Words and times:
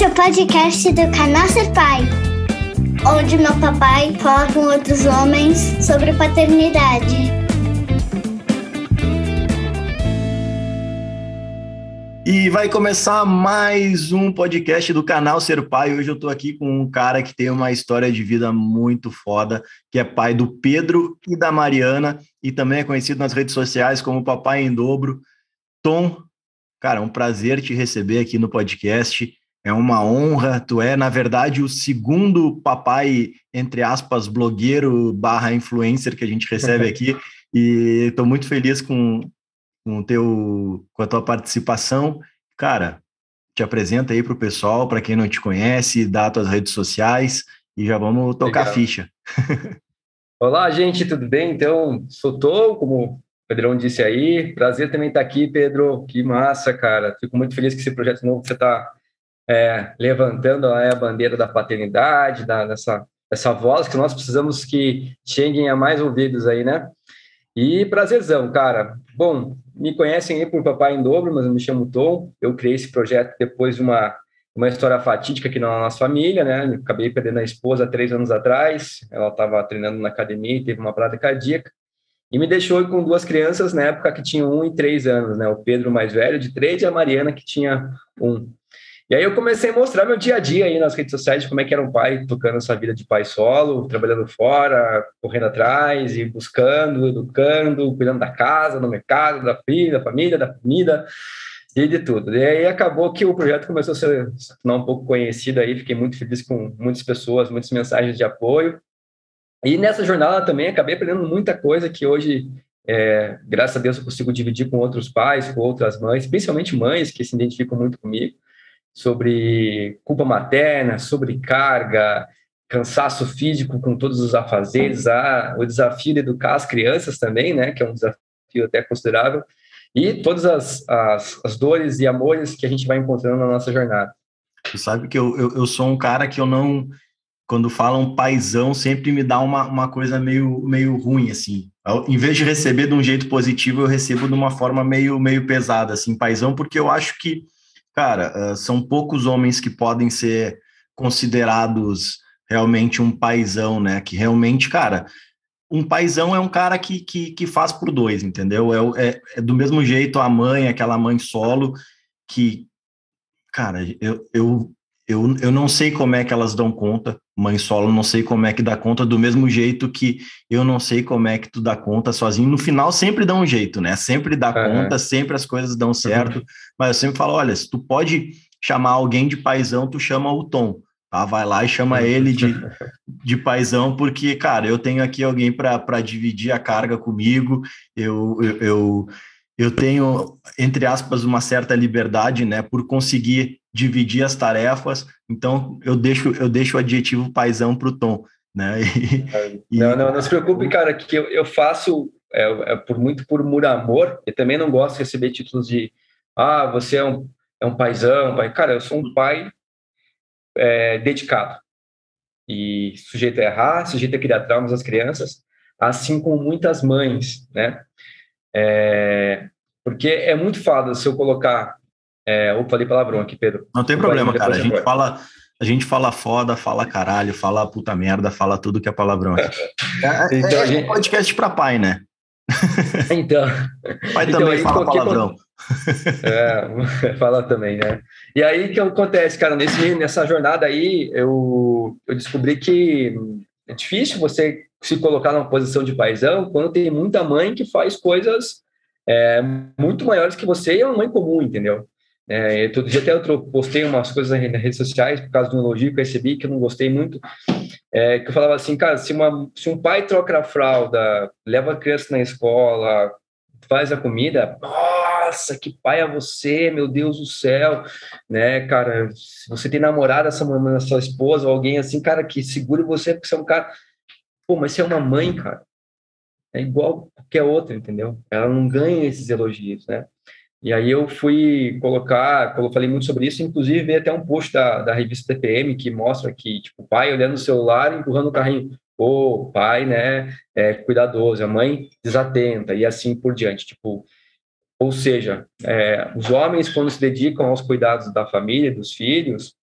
Esse 0.00 0.06
é 0.06 0.12
o 0.12 0.14
podcast 0.14 0.92
do 0.92 1.10
canal 1.14 1.46
Ser 1.46 1.70
Pai, 1.74 2.00
onde 3.06 3.36
meu 3.36 3.54
papai 3.60 4.14
fala 4.14 4.50
com 4.50 4.60
outros 4.60 5.04
homens 5.04 5.58
sobre 5.84 6.14
paternidade. 6.14 7.16
E 12.24 12.48
vai 12.48 12.70
começar 12.70 13.26
mais 13.26 14.10
um 14.10 14.32
podcast 14.32 14.90
do 14.94 15.04
canal 15.04 15.38
Ser 15.38 15.68
Pai. 15.68 15.92
Hoje 15.92 16.10
eu 16.10 16.18
tô 16.18 16.30
aqui 16.30 16.54
com 16.54 16.80
um 16.80 16.90
cara 16.90 17.22
que 17.22 17.36
tem 17.36 17.50
uma 17.50 17.70
história 17.70 18.10
de 18.10 18.22
vida 18.22 18.50
muito 18.50 19.10
foda, 19.10 19.62
que 19.92 19.98
é 19.98 20.04
pai 20.04 20.32
do 20.32 20.46
Pedro 20.46 21.18
e 21.28 21.36
da 21.36 21.52
Mariana, 21.52 22.18
e 22.42 22.50
também 22.50 22.78
é 22.78 22.84
conhecido 22.84 23.18
nas 23.18 23.34
redes 23.34 23.52
sociais 23.52 24.00
como 24.00 24.24
Papai 24.24 24.62
em 24.62 24.74
Dobro. 24.74 25.20
Tom, 25.82 26.22
cara, 26.80 27.00
é 27.00 27.02
um 27.02 27.08
prazer 27.10 27.60
te 27.60 27.74
receber 27.74 28.18
aqui 28.18 28.38
no 28.38 28.48
podcast. 28.48 29.38
É 29.64 29.72
uma 29.72 30.04
honra. 30.04 30.60
Tu 30.60 30.80
é, 30.80 30.96
na 30.96 31.08
verdade, 31.08 31.62
o 31.62 31.68
segundo 31.68 32.60
papai, 32.62 33.32
entre 33.52 33.82
aspas, 33.82 34.26
blogueiro 34.26 35.12
barra 35.12 35.52
influencer 35.52 36.16
que 36.16 36.24
a 36.24 36.26
gente 36.26 36.50
recebe 36.50 36.88
aqui. 36.88 37.16
E 37.52 38.06
estou 38.08 38.24
muito 38.24 38.46
feliz 38.46 38.80
com, 38.80 39.20
com, 39.84 40.02
teu, 40.02 40.86
com 40.92 41.02
a 41.02 41.06
tua 41.06 41.24
participação. 41.24 42.20
Cara, 42.56 43.02
te 43.54 43.62
apresenta 43.62 44.12
aí 44.12 44.22
para 44.22 44.32
o 44.32 44.38
pessoal, 44.38 44.88
para 44.88 45.00
quem 45.00 45.16
não 45.16 45.28
te 45.28 45.40
conhece, 45.40 46.06
dá 46.06 46.30
tuas 46.30 46.48
redes 46.48 46.72
sociais 46.72 47.44
e 47.76 47.86
já 47.86 47.98
vamos 47.98 48.36
tocar 48.36 48.60
Legal. 48.60 48.72
a 48.72 48.74
ficha. 48.74 49.10
Olá, 50.40 50.70
gente, 50.70 51.04
tudo 51.04 51.28
bem? 51.28 51.50
Então, 51.50 52.06
sou 52.08 52.38
Tom, 52.38 52.76
como 52.76 53.04
o 53.04 53.20
Pedrão 53.46 53.76
disse 53.76 54.02
aí. 54.02 54.54
Prazer 54.54 54.90
também 54.90 55.08
estar 55.08 55.20
aqui, 55.20 55.46
Pedro. 55.46 56.06
Que 56.06 56.22
massa, 56.22 56.72
cara. 56.72 57.14
Fico 57.20 57.36
muito 57.36 57.54
feliz 57.54 57.74
com 57.74 57.80
esse 57.80 57.90
projeto 57.90 58.24
novo 58.24 58.40
que 58.40 58.48
você 58.48 58.54
está 58.54 58.90
é, 59.50 59.94
levantando 59.98 60.68
a 60.68 60.94
bandeira 60.94 61.36
da 61.36 61.48
paternidade, 61.48 62.46
da, 62.46 62.66
dessa, 62.66 63.04
dessa 63.28 63.52
voz 63.52 63.88
que 63.88 63.96
nós 63.96 64.14
precisamos 64.14 64.64
que 64.64 65.12
cheguem 65.26 65.68
a 65.68 65.74
mais 65.74 66.00
ouvidos 66.00 66.46
aí, 66.46 66.62
né? 66.62 66.88
E 67.56 67.84
prazerzão, 67.84 68.52
cara. 68.52 68.96
Bom, 69.16 69.56
me 69.74 69.92
conhecem 69.96 70.38
aí 70.38 70.46
por 70.46 70.62
Papai 70.62 70.94
em 70.94 71.02
Dobro, 71.02 71.34
mas 71.34 71.44
eu 71.44 71.52
me 71.52 71.58
chamo 71.58 71.90
Tom. 71.90 72.32
Eu 72.40 72.54
criei 72.54 72.76
esse 72.76 72.92
projeto 72.92 73.34
depois 73.40 73.74
de 73.74 73.82
uma, 73.82 74.14
uma 74.54 74.68
história 74.68 75.00
fatídica 75.00 75.48
aqui 75.48 75.58
na 75.58 75.80
nossa 75.80 75.98
família, 75.98 76.44
né? 76.44 76.66
Eu 76.66 76.74
acabei 76.74 77.10
perdendo 77.10 77.40
a 77.40 77.42
esposa 77.42 77.88
três 77.88 78.12
anos 78.12 78.30
atrás. 78.30 79.00
Ela 79.10 79.30
estava 79.30 79.60
treinando 79.64 79.98
na 79.98 80.10
academia 80.10 80.58
e 80.58 80.64
teve 80.64 80.78
uma 80.78 80.92
parada 80.92 81.18
cardíaca. 81.18 81.72
E 82.30 82.38
me 82.38 82.46
deixou 82.46 82.86
com 82.86 83.02
duas 83.02 83.24
crianças 83.24 83.72
na 83.72 83.82
época 83.82 84.12
que 84.12 84.22
tinham 84.22 84.56
um 84.56 84.64
e 84.64 84.72
três 84.72 85.08
anos, 85.08 85.36
né? 85.36 85.48
O 85.48 85.56
Pedro 85.56 85.90
mais 85.90 86.12
velho, 86.12 86.38
de 86.38 86.54
três, 86.54 86.80
e 86.82 86.86
a 86.86 86.90
Mariana, 86.92 87.32
que 87.32 87.44
tinha 87.44 87.90
um. 88.20 88.48
E 89.10 89.14
aí 89.16 89.24
eu 89.24 89.34
comecei 89.34 89.70
a 89.70 89.72
mostrar 89.72 90.04
meu 90.04 90.16
dia 90.16 90.36
a 90.36 90.38
dia 90.38 90.66
aí 90.66 90.78
nas 90.78 90.94
redes 90.94 91.10
sociais 91.10 91.44
como 91.44 91.60
é 91.60 91.64
que 91.64 91.74
era 91.74 91.82
um 91.82 91.90
pai 91.90 92.24
tocando 92.26 92.58
essa 92.58 92.76
vida 92.76 92.94
de 92.94 93.04
pai 93.04 93.24
solo, 93.24 93.88
trabalhando 93.88 94.24
fora, 94.28 95.04
correndo 95.20 95.46
atrás 95.46 96.16
e 96.16 96.24
buscando, 96.24 97.08
educando, 97.08 97.92
cuidando 97.96 98.20
da 98.20 98.30
casa, 98.30 98.78
do 98.78 98.88
mercado, 98.88 99.44
da 99.44 99.60
filha, 99.64 99.98
da 99.98 100.04
família, 100.04 100.38
da 100.38 100.54
comida 100.54 101.04
e 101.74 101.88
de 101.88 101.98
tudo. 101.98 102.32
E 102.36 102.44
aí 102.44 102.66
acabou 102.66 103.12
que 103.12 103.24
o 103.24 103.34
projeto 103.34 103.66
começou 103.66 103.92
a 103.92 103.94
se 103.96 104.06
tornar 104.62 104.80
um 104.80 104.86
pouco 104.86 105.04
conhecido 105.04 105.58
aí, 105.58 105.76
fiquei 105.76 105.96
muito 105.96 106.16
feliz 106.16 106.40
com 106.40 106.72
muitas 106.78 107.02
pessoas, 107.02 107.50
muitas 107.50 107.70
mensagens 107.72 108.16
de 108.16 108.22
apoio. 108.22 108.80
E 109.64 109.76
nessa 109.76 110.04
jornada 110.04 110.46
também 110.46 110.68
acabei 110.68 110.94
aprendendo 110.94 111.26
muita 111.26 111.58
coisa 111.58 111.88
que 111.88 112.06
hoje 112.06 112.48
é, 112.86 113.40
graças 113.42 113.76
a 113.76 113.80
Deus 113.80 113.98
eu 113.98 114.04
consigo 114.04 114.32
dividir 114.32 114.70
com 114.70 114.78
outros 114.78 115.08
pais, 115.08 115.50
com 115.50 115.62
outras 115.62 116.00
mães, 116.00 116.28
principalmente 116.28 116.76
mães 116.76 117.10
que 117.10 117.24
se 117.24 117.34
identificam 117.34 117.76
muito 117.76 117.98
comigo 117.98 118.36
sobre 118.92 120.00
culpa 120.04 120.24
materna, 120.24 120.98
sobre 120.98 121.38
carga, 121.38 122.28
cansaço 122.68 123.26
físico 123.26 123.80
com 123.80 123.96
todos 123.96 124.20
os 124.20 124.34
afazeres, 124.34 125.06
a, 125.06 125.56
o 125.58 125.66
desafio 125.66 126.14
de 126.14 126.20
educar 126.20 126.54
as 126.54 126.66
crianças 126.66 127.18
também, 127.18 127.52
né, 127.52 127.72
que 127.72 127.82
é 127.82 127.88
um 127.88 127.94
desafio 127.94 128.64
até 128.64 128.82
considerável, 128.82 129.42
e 129.94 130.14
todas 130.22 130.44
as, 130.44 130.88
as, 130.88 131.40
as 131.44 131.56
dores 131.56 131.98
e 131.98 132.06
amores 132.06 132.54
que 132.54 132.64
a 132.64 132.68
gente 132.68 132.86
vai 132.86 132.98
encontrando 132.98 133.38
na 133.38 133.46
nossa 133.48 133.72
jornada. 133.72 134.12
Tu 134.70 134.78
sabe 134.78 135.08
que 135.08 135.18
eu, 135.18 135.36
eu, 135.36 135.56
eu 135.56 135.66
sou 135.66 135.88
um 135.88 135.98
cara 135.98 136.28
que 136.28 136.40
eu 136.40 136.46
não, 136.46 136.88
quando 137.46 137.68
falam 137.68 138.14
paizão, 138.14 138.72
sempre 138.72 139.10
me 139.10 139.24
dá 139.24 139.40
uma, 139.40 139.66
uma 139.66 139.88
coisa 139.88 140.20
meio, 140.20 140.62
meio 140.62 140.96
ruim, 140.96 141.30
assim. 141.30 141.68
Em 142.06 142.16
vez 142.16 142.36
de 142.36 142.44
receber 142.44 142.86
de 142.86 142.94
um 142.94 143.02
jeito 143.02 143.28
positivo, 143.28 143.80
eu 143.80 143.86
recebo 143.86 144.28
de 144.28 144.34
uma 144.34 144.52
forma 144.52 144.84
meio, 144.84 145.18
meio 145.18 145.44
pesada, 145.44 145.94
assim, 145.94 146.16
paizão, 146.16 146.54
porque 146.54 146.78
eu 146.78 146.88
acho 146.88 147.18
que 147.18 147.46
cara, 148.00 148.52
uh, 148.52 148.56
são 148.56 148.80
poucos 148.80 149.26
homens 149.26 149.60
que 149.60 149.68
podem 149.68 150.08
ser 150.08 150.58
considerados 150.94 152.18
realmente 152.48 153.02
um 153.02 153.10
paizão, 153.10 153.78
né? 153.78 154.00
Que 154.00 154.16
realmente, 154.16 154.70
cara, 154.70 155.04
um 155.70 155.84
paizão 155.84 156.34
é 156.34 156.40
um 156.40 156.48
cara 156.48 156.78
que, 156.78 157.00
que, 157.00 157.32
que 157.32 157.46
faz 157.46 157.72
por 157.72 157.92
dois, 157.92 158.22
entendeu? 158.22 158.94
É, 158.96 159.08
é, 159.08 159.22
é, 159.36 159.40
do 159.42 159.54
mesmo 159.54 159.84
jeito 159.84 160.18
a 160.18 160.30
mãe, 160.30 160.66
aquela 160.66 160.96
mãe 160.96 161.18
solo, 161.18 161.74
que, 162.26 162.66
cara, 163.52 163.80
eu, 164.00 164.24
eu, 164.32 164.72
eu, 165.10 165.36
eu 165.40 165.50
não 165.50 165.66
sei 165.66 165.90
como 165.90 166.14
é 166.14 166.24
que 166.24 166.32
elas 166.32 166.54
dão 166.54 166.70
conta, 166.70 167.18
mãe 167.36 167.58
solo, 167.58 167.92
não 167.92 168.02
sei 168.02 168.22
como 168.22 168.46
é 168.46 168.52
que 168.52 168.62
dá 168.62 168.76
conta, 168.76 169.04
do 169.04 169.18
mesmo 169.18 169.48
jeito 169.48 169.88
que 169.88 170.20
eu 170.48 170.62
não 170.62 170.78
sei 170.78 171.02
como 171.02 171.26
é 171.26 171.36
que 171.36 171.50
tu 171.50 171.60
dá 171.60 171.74
conta 171.74 172.12
sozinho. 172.12 172.48
No 172.48 172.56
final 172.56 172.92
sempre 172.92 173.24
dá 173.24 173.34
um 173.34 173.44
jeito, 173.44 173.80
né? 173.80 173.96
Sempre 173.96 174.36
dá 174.36 174.52
conta, 174.52 174.98
sempre 174.98 175.34
as 175.34 175.44
coisas 175.44 175.76
dão 175.76 175.92
certo. 175.92 176.36
Uhum. 176.36 176.44
Mas 176.78 176.88
eu 176.88 176.94
sempre 176.94 177.18
falo, 177.18 177.32
olha, 177.32 177.54
se 177.56 177.68
tu 177.68 177.78
pode 177.78 178.30
chamar 178.62 178.90
alguém 178.90 179.26
de 179.26 179.36
paizão, 179.36 179.88
tu 179.88 179.98
chama 179.98 180.32
o 180.32 180.44
Tom. 180.44 180.76
Tá? 181.10 181.24
Vai 181.24 181.44
lá 181.44 181.64
e 181.64 181.68
chama 181.68 182.02
ele 182.02 182.32
de, 182.32 182.54
de 183.24 183.36
paizão, 183.36 183.96
porque, 183.96 184.36
cara, 184.36 184.68
eu 184.68 184.78
tenho 184.78 185.02
aqui 185.02 185.24
alguém 185.24 185.50
para 185.50 186.00
dividir 186.00 186.52
a 186.52 186.58
carga 186.58 186.96
comigo, 186.96 187.62
eu, 187.96 188.38
eu, 188.40 188.56
eu, 188.58 189.08
eu 189.60 189.70
tenho, 189.70 190.38
entre 190.58 190.86
aspas, 190.86 191.22
uma 191.22 191.42
certa 191.42 191.74
liberdade, 191.74 192.46
né, 192.46 192.62
por 192.62 192.86
conseguir 192.86 193.60
dividir 193.70 194.24
as 194.24 194.34
tarefas, 194.34 195.06
então 195.28 195.78
eu 195.84 195.94
deixo, 195.94 196.30
eu 196.30 196.48
deixo 196.48 196.78
o 196.78 196.80
adjetivo 196.80 197.30
paisão 197.30 197.76
para 197.76 197.88
o 197.88 197.98
Tom, 197.98 198.24
né? 198.54 198.78
E, 199.70 199.78
não, 199.78 199.94
não, 199.94 200.14
não 200.14 200.22
se 200.22 200.30
preocupe, 200.30 200.66
cara, 200.70 200.94
que 200.94 201.14
eu, 201.14 201.24
eu 201.24 201.44
faço 201.44 202.10
é, 202.32 202.72
é, 202.72 202.76
por 202.76 202.98
muito 202.98 203.26
por 203.26 203.44
muro 203.44 203.68
amor, 203.68 204.22
e 204.26 204.32
também 204.32 204.56
não 204.56 204.70
gosto 204.70 204.94
de 204.94 205.00
receber 205.00 205.30
títulos 205.30 205.68
de 205.68 205.92
ah, 206.34 206.64
você 206.70 206.96
é 206.96 207.04
um, 207.04 207.28
é 207.60 207.66
um 207.66 207.76
paizão, 207.76 208.34
pai. 208.36 208.50
Cara, 208.54 208.72
eu 208.72 208.80
sou 208.80 208.98
um 208.98 209.12
pai 209.12 209.52
é, 210.56 210.98
dedicado 211.00 211.60
e 212.48 212.94
sujeito 212.96 213.38
a 213.40 213.44
errar, 213.44 213.84
sujeito 213.84 214.16
a 214.16 214.18
criar 214.18 214.40
traumas 214.40 214.72
às 214.72 214.82
crianças, 214.82 215.44
assim 215.78 216.18
como 216.18 216.42
muitas 216.42 216.82
mães, 216.82 217.46
né? 217.54 217.78
É, 218.54 219.48
porque 219.84 220.08
é 220.08 220.34
muito 220.34 220.62
fácil 220.62 220.94
se 220.94 221.06
eu 221.06 221.16
colocar 221.16 221.80
é, 222.26 222.52
eu 222.52 222.68
falei 222.68 222.86
palavrão 222.86 223.20
aqui, 223.20 223.36
Pedro. 223.36 223.66
Não 223.74 223.84
tem 223.84 223.98
problema, 223.98 224.32
cara. 224.32 224.54
A 224.54 224.58
gente 224.58 224.80
fala, 224.82 225.20
a 225.60 225.64
gente 225.64 225.84
fala 225.84 226.12
foda, 226.12 226.56
fala 226.56 226.86
caralho, 226.86 227.34
fala 227.34 227.68
puta 227.68 227.94
merda, 227.96 228.30
fala 228.30 228.58
tudo 228.58 228.80
que 228.80 228.88
é 228.88 228.92
palavrão 228.92 229.34
aqui. 229.34 229.56
É, 230.02 230.38
então, 230.38 230.58
é, 230.60 230.62
é 230.62 230.66
gente... 230.66 230.84
um 230.84 230.86
podcast 230.86 231.34
para 231.34 231.50
pai, 231.50 231.78
né? 231.78 232.00
Então. 233.10 233.46
Pai 234.14 234.26
então, 234.26 234.40
também 234.40 234.58
fala 234.58 234.86
palavrão. 234.86 235.34
É, 236.22 237.14
fala 237.18 237.42
também, 237.42 237.76
né? 237.76 238.00
E 238.34 238.42
aí 238.42 238.70
o 238.70 238.72
que 238.72 238.80
acontece, 238.80 239.38
cara? 239.38 239.56
Nesse, 239.56 239.94
nessa 239.94 240.26
jornada 240.26 240.64
aí, 240.64 241.10
eu, 241.12 241.96
eu 242.06 242.14
descobri 242.14 242.56
que 242.56 243.14
é 243.70 243.74
difícil 243.74 244.18
você 244.18 244.64
se 244.82 244.98
colocar 244.98 245.32
numa 245.32 245.48
posição 245.48 245.84
de 245.84 245.94
paisão 245.94 246.50
quando 246.50 246.72
tem 246.72 246.90
muita 246.90 247.22
mãe 247.22 247.54
que 247.54 247.64
faz 247.64 247.96
coisas 247.96 248.62
é, 249.08 249.42
muito 249.78 250.04
maiores 250.04 250.34
que 250.34 250.46
você 250.46 250.76
e 250.76 250.80
é 250.80 250.86
uma 250.86 250.96
mãe 250.96 251.08
comum, 251.08 251.42
entendeu? 251.42 251.86
É, 252.28 252.68
todo 252.68 252.88
dia 252.88 253.00
até 253.00 253.12
eu 253.12 253.42
postei 253.42 253.82
umas 253.84 254.12
coisas 254.12 254.30
nas 254.30 254.62
redes 254.62 254.76
sociais 254.76 255.20
por 255.20 255.30
causa 255.30 255.50
de 255.50 255.56
um 255.56 255.58
elogio 255.58 255.92
que 255.92 256.00
eu 256.00 256.04
recebi 256.04 256.36
que 256.36 256.46
eu 256.46 256.50
não 256.50 256.60
gostei 256.60 256.88
muito, 256.88 257.18
é, 257.92 258.20
que 258.20 258.28
eu 258.28 258.32
falava 258.32 258.54
assim, 258.54 258.76
cara, 258.76 258.96
se, 258.96 259.12
uma, 259.12 259.50
se 259.54 259.68
um 259.68 259.76
pai 259.76 260.06
troca 260.06 260.38
a 260.38 260.44
fralda, 260.44 261.30
leva 261.44 261.72
a 261.72 261.76
criança 261.76 262.06
na 262.10 262.20
escola, 262.20 263.10
faz 263.68 263.90
a 263.90 263.96
comida, 263.96 264.56
nossa, 265.30 265.56
que 265.56 265.78
pai 265.80 266.00
é 266.00 266.08
você, 266.08 266.70
meu 266.70 266.88
Deus 266.88 267.18
do 267.18 267.26
céu, 267.26 267.84
né, 268.28 268.66
cara, 268.66 269.08
se 269.12 269.48
você 269.48 269.70
tem 269.70 269.78
namorada, 269.78 270.28
essa 270.28 270.44
mamãe, 270.44 270.78
sua 270.80 270.98
esposa, 270.98 271.46
ou 271.46 271.54
alguém 271.54 271.78
assim, 271.78 272.02
cara, 272.02 272.24
que 272.24 272.42
segure 272.42 272.82
você 272.82 273.14
porque 273.14 273.28
você 273.28 273.36
é 273.36 273.38
um 273.38 273.44
cara, 273.44 273.72
pô, 274.46 274.56
mas 274.56 274.72
você 274.72 274.82
é 274.82 274.84
uma 274.84 274.98
mãe, 274.98 275.34
cara, 275.34 275.62
é 276.52 276.60
igual 276.60 277.08
qualquer 277.14 277.44
outra, 277.44 277.76
entendeu? 277.76 278.18
Ela 278.28 278.48
não 278.48 278.66
ganha 278.66 279.06
esses 279.06 279.30
elogios, 279.30 279.86
né? 279.86 280.04
E 280.62 280.72
aí 280.72 280.90
eu 280.90 281.08
fui 281.08 281.78
colocar, 281.80 282.54
falei 282.72 282.88
muito 282.88 283.06
sobre 283.06 283.26
isso, 283.26 283.42
inclusive 283.42 283.84
veio 283.84 284.00
até 284.00 284.12
um 284.12 284.26
post 284.26 284.52
da, 284.52 284.82
da 284.82 284.92
revista 284.92 285.32
TPM 285.32 285.74
que 285.76 285.90
mostra 285.90 286.34
que, 286.34 286.60
tipo, 286.60 286.82
o 286.82 286.86
pai 286.86 287.12
olhando 287.12 287.34
o 287.34 287.38
celular 287.38 287.98
empurrando 287.98 288.28
o 288.28 288.32
carrinho. 288.32 288.76
O 288.98 289.50
pai, 289.50 289.86
né, 289.86 290.34
é 290.54 290.74
cuidadoso, 290.74 291.42
a 291.42 291.46
mãe 291.46 291.88
desatenta 292.04 292.74
e 292.74 292.84
assim 292.84 293.14
por 293.14 293.32
diante. 293.34 293.64
Tipo, 293.64 294.04
ou 294.80 294.90
seja, 294.90 295.46
é, 295.62 296.10
os 296.16 296.30
homens, 296.30 296.70
quando 296.70 296.90
se 296.90 296.98
dedicam 296.98 297.46
aos 297.46 297.60
cuidados 297.60 298.12
da 298.14 298.26
família, 298.26 298.74
dos 298.74 298.94
filhos, 298.94 299.54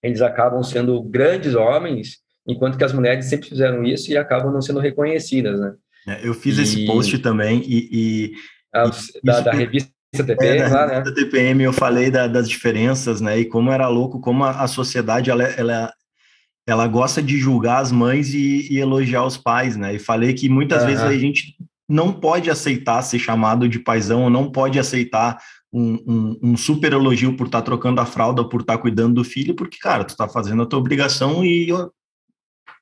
eles 0.00 0.22
acabam 0.22 0.62
sendo 0.62 1.02
grandes 1.02 1.56
homens, 1.56 2.18
enquanto 2.46 2.78
que 2.78 2.84
as 2.84 2.92
mulheres 2.92 3.24
sempre 3.24 3.48
fizeram 3.48 3.82
isso 3.82 4.12
e 4.12 4.16
acabam 4.16 4.52
não 4.52 4.62
sendo 4.62 4.78
reconhecidas, 4.78 5.58
né? 5.58 5.74
É, 6.06 6.28
eu 6.28 6.34
fiz 6.34 6.58
e... 6.58 6.62
esse 6.62 6.86
post 6.86 7.18
também 7.18 7.62
e... 7.66 7.88
e, 7.90 8.32
a, 8.72 8.86
e 8.86 9.20
da, 9.24 9.40
da, 9.40 9.50
revista 9.50 9.90
TPM, 10.12 10.58
é, 10.58 10.68
lá, 10.68 10.86
né? 10.86 11.00
Da 11.00 11.12
TPM 11.12 11.64
eu 11.64 11.72
falei 11.72 12.08
da, 12.08 12.28
das 12.28 12.48
diferenças, 12.48 13.20
né? 13.20 13.40
E 13.40 13.44
como 13.46 13.72
era 13.72 13.88
louco, 13.88 14.20
como 14.20 14.44
a, 14.44 14.62
a 14.62 14.68
sociedade, 14.68 15.30
ela, 15.30 15.42
ela, 15.42 15.92
ela 16.64 16.86
gosta 16.86 17.20
de 17.20 17.38
julgar 17.38 17.80
as 17.80 17.90
mães 17.90 18.32
e, 18.32 18.72
e 18.72 18.78
elogiar 18.78 19.24
os 19.24 19.36
pais, 19.36 19.76
né? 19.76 19.94
E 19.94 19.98
falei 19.98 20.32
que 20.32 20.48
muitas 20.48 20.82
uhum. 20.82 20.88
vezes 20.88 21.02
a 21.02 21.16
gente 21.16 21.56
não 21.88 22.12
pode 22.12 22.50
aceitar 22.50 23.02
ser 23.02 23.18
chamado 23.18 23.68
de 23.68 23.78
paizão, 23.78 24.24
ou 24.24 24.30
não 24.30 24.50
pode 24.50 24.78
aceitar 24.78 25.38
um, 25.72 25.94
um, 26.06 26.40
um, 26.42 26.56
super 26.56 26.92
elogio 26.92 27.36
por 27.36 27.46
estar 27.46 27.60
tá 27.60 27.64
trocando 27.64 28.00
a 28.00 28.06
fralda, 28.06 28.48
por 28.48 28.60
estar 28.60 28.76
tá 28.76 28.82
cuidando 28.82 29.14
do 29.14 29.24
filho, 29.24 29.54
porque, 29.54 29.78
cara, 29.78 30.04
tu 30.04 30.10
está 30.10 30.28
fazendo 30.28 30.62
a 30.62 30.66
tua 30.66 30.78
obrigação 30.78 31.44
e, 31.44 31.68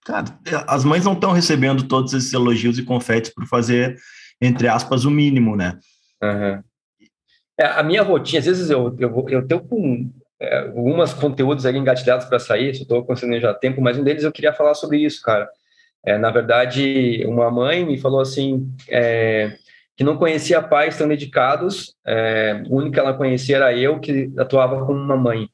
cara, 0.04 0.26
as 0.68 0.84
mães 0.84 1.04
não 1.04 1.14
estão 1.14 1.32
recebendo 1.32 1.88
todos 1.88 2.12
esses 2.12 2.32
elogios 2.32 2.78
e 2.78 2.84
confetes 2.84 3.32
por 3.34 3.46
fazer, 3.46 3.96
entre 4.40 4.68
aspas, 4.68 5.04
o 5.04 5.10
mínimo, 5.10 5.56
né? 5.56 5.78
Uhum. 6.22 6.62
É, 7.58 7.66
a 7.66 7.82
minha 7.82 8.02
rotina, 8.02 8.38
às 8.38 8.46
vezes 8.46 8.70
eu, 8.70 8.94
eu, 8.98 9.26
eu 9.28 9.46
tenho 9.46 9.60
com 9.62 10.10
é, 10.40 10.58
alguns 10.58 11.14
conteúdos 11.14 11.64
ali 11.64 11.78
engatilhados 11.78 12.26
para 12.26 12.38
sair, 12.38 12.70
estou 12.70 13.04
conseguindo 13.04 13.40
já 13.40 13.54
tempo, 13.54 13.80
mas 13.80 13.98
um 13.98 14.04
deles 14.04 14.24
eu 14.24 14.32
queria 14.32 14.52
falar 14.52 14.74
sobre 14.74 14.98
isso, 14.98 15.22
cara. 15.22 15.48
É, 16.04 16.18
na 16.18 16.30
verdade, 16.30 17.24
uma 17.26 17.50
mãe 17.50 17.84
me 17.84 17.96
falou 17.96 18.20
assim, 18.20 18.68
é, 18.88 19.56
que 19.96 20.02
não 20.02 20.16
conhecia 20.16 20.60
pais 20.60 20.98
tão 20.98 21.06
dedicados, 21.06 21.94
é, 22.04 22.62
o 22.68 22.76
único 22.76 22.94
que 22.94 23.00
ela 23.00 23.14
conhecia 23.14 23.56
era 23.56 23.76
eu, 23.76 24.00
que 24.00 24.32
atuava 24.36 24.84
como 24.84 24.98
uma 24.98 25.16
mãe. 25.16 25.48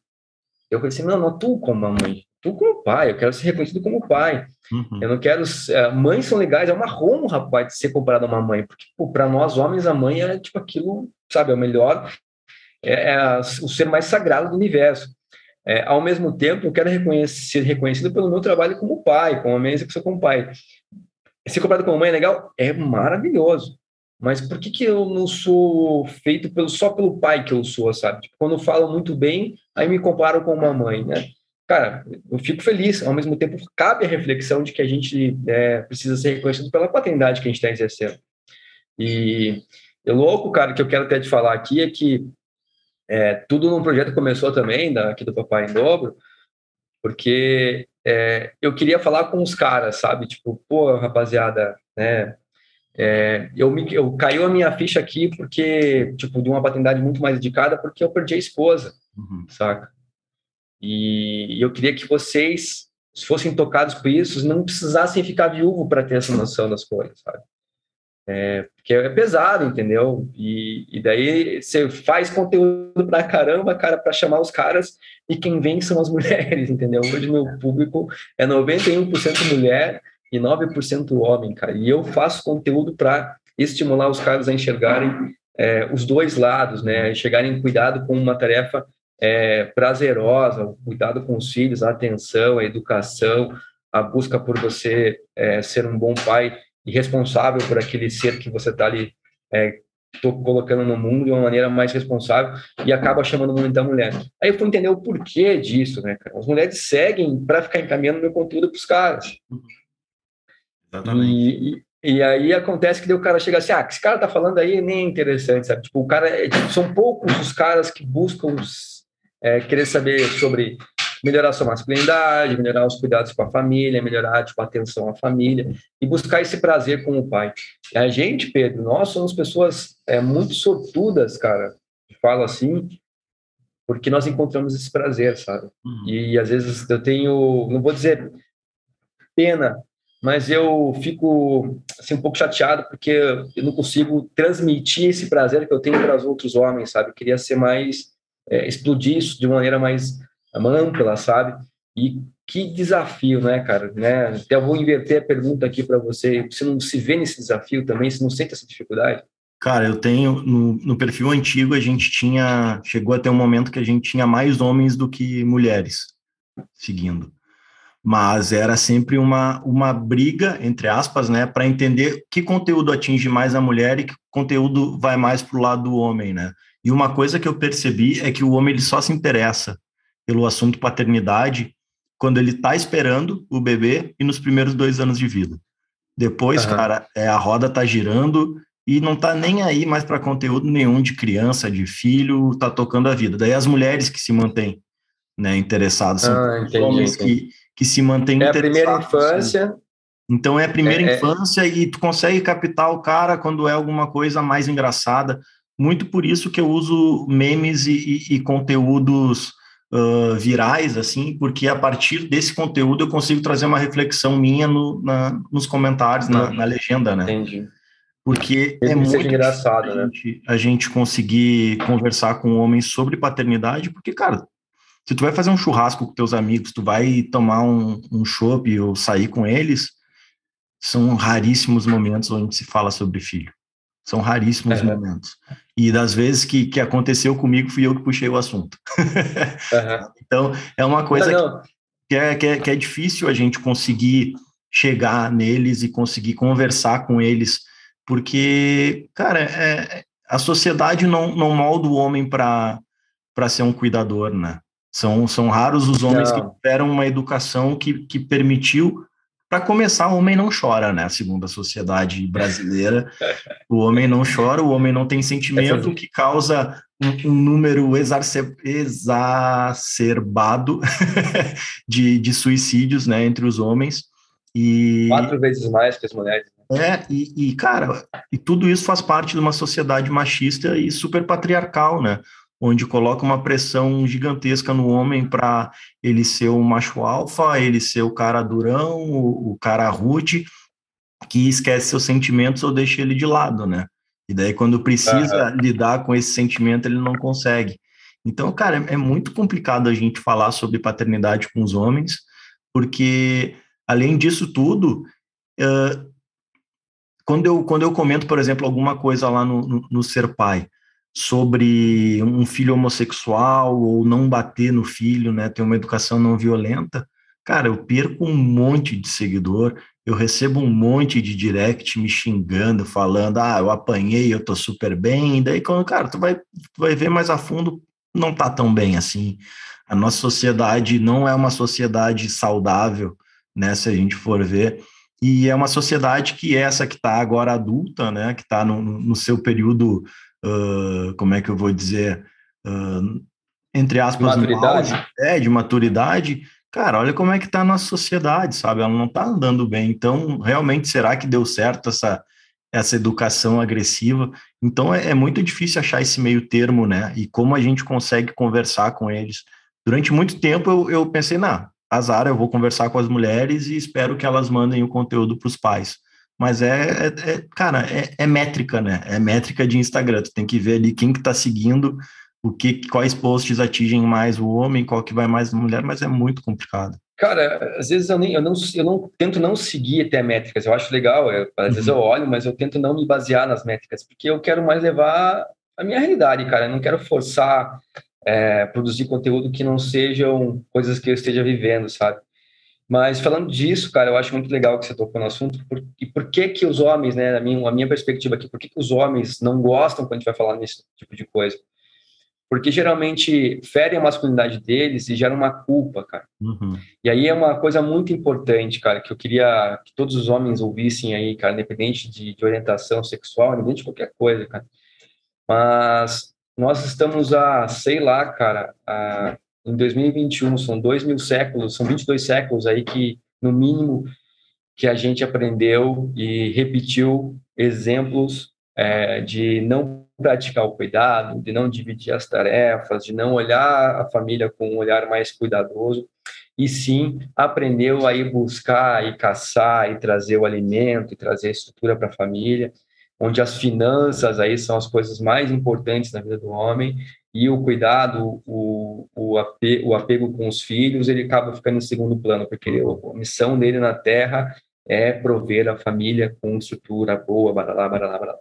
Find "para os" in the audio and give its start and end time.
108.71-108.87, 146.01-146.25, 365.39-365.57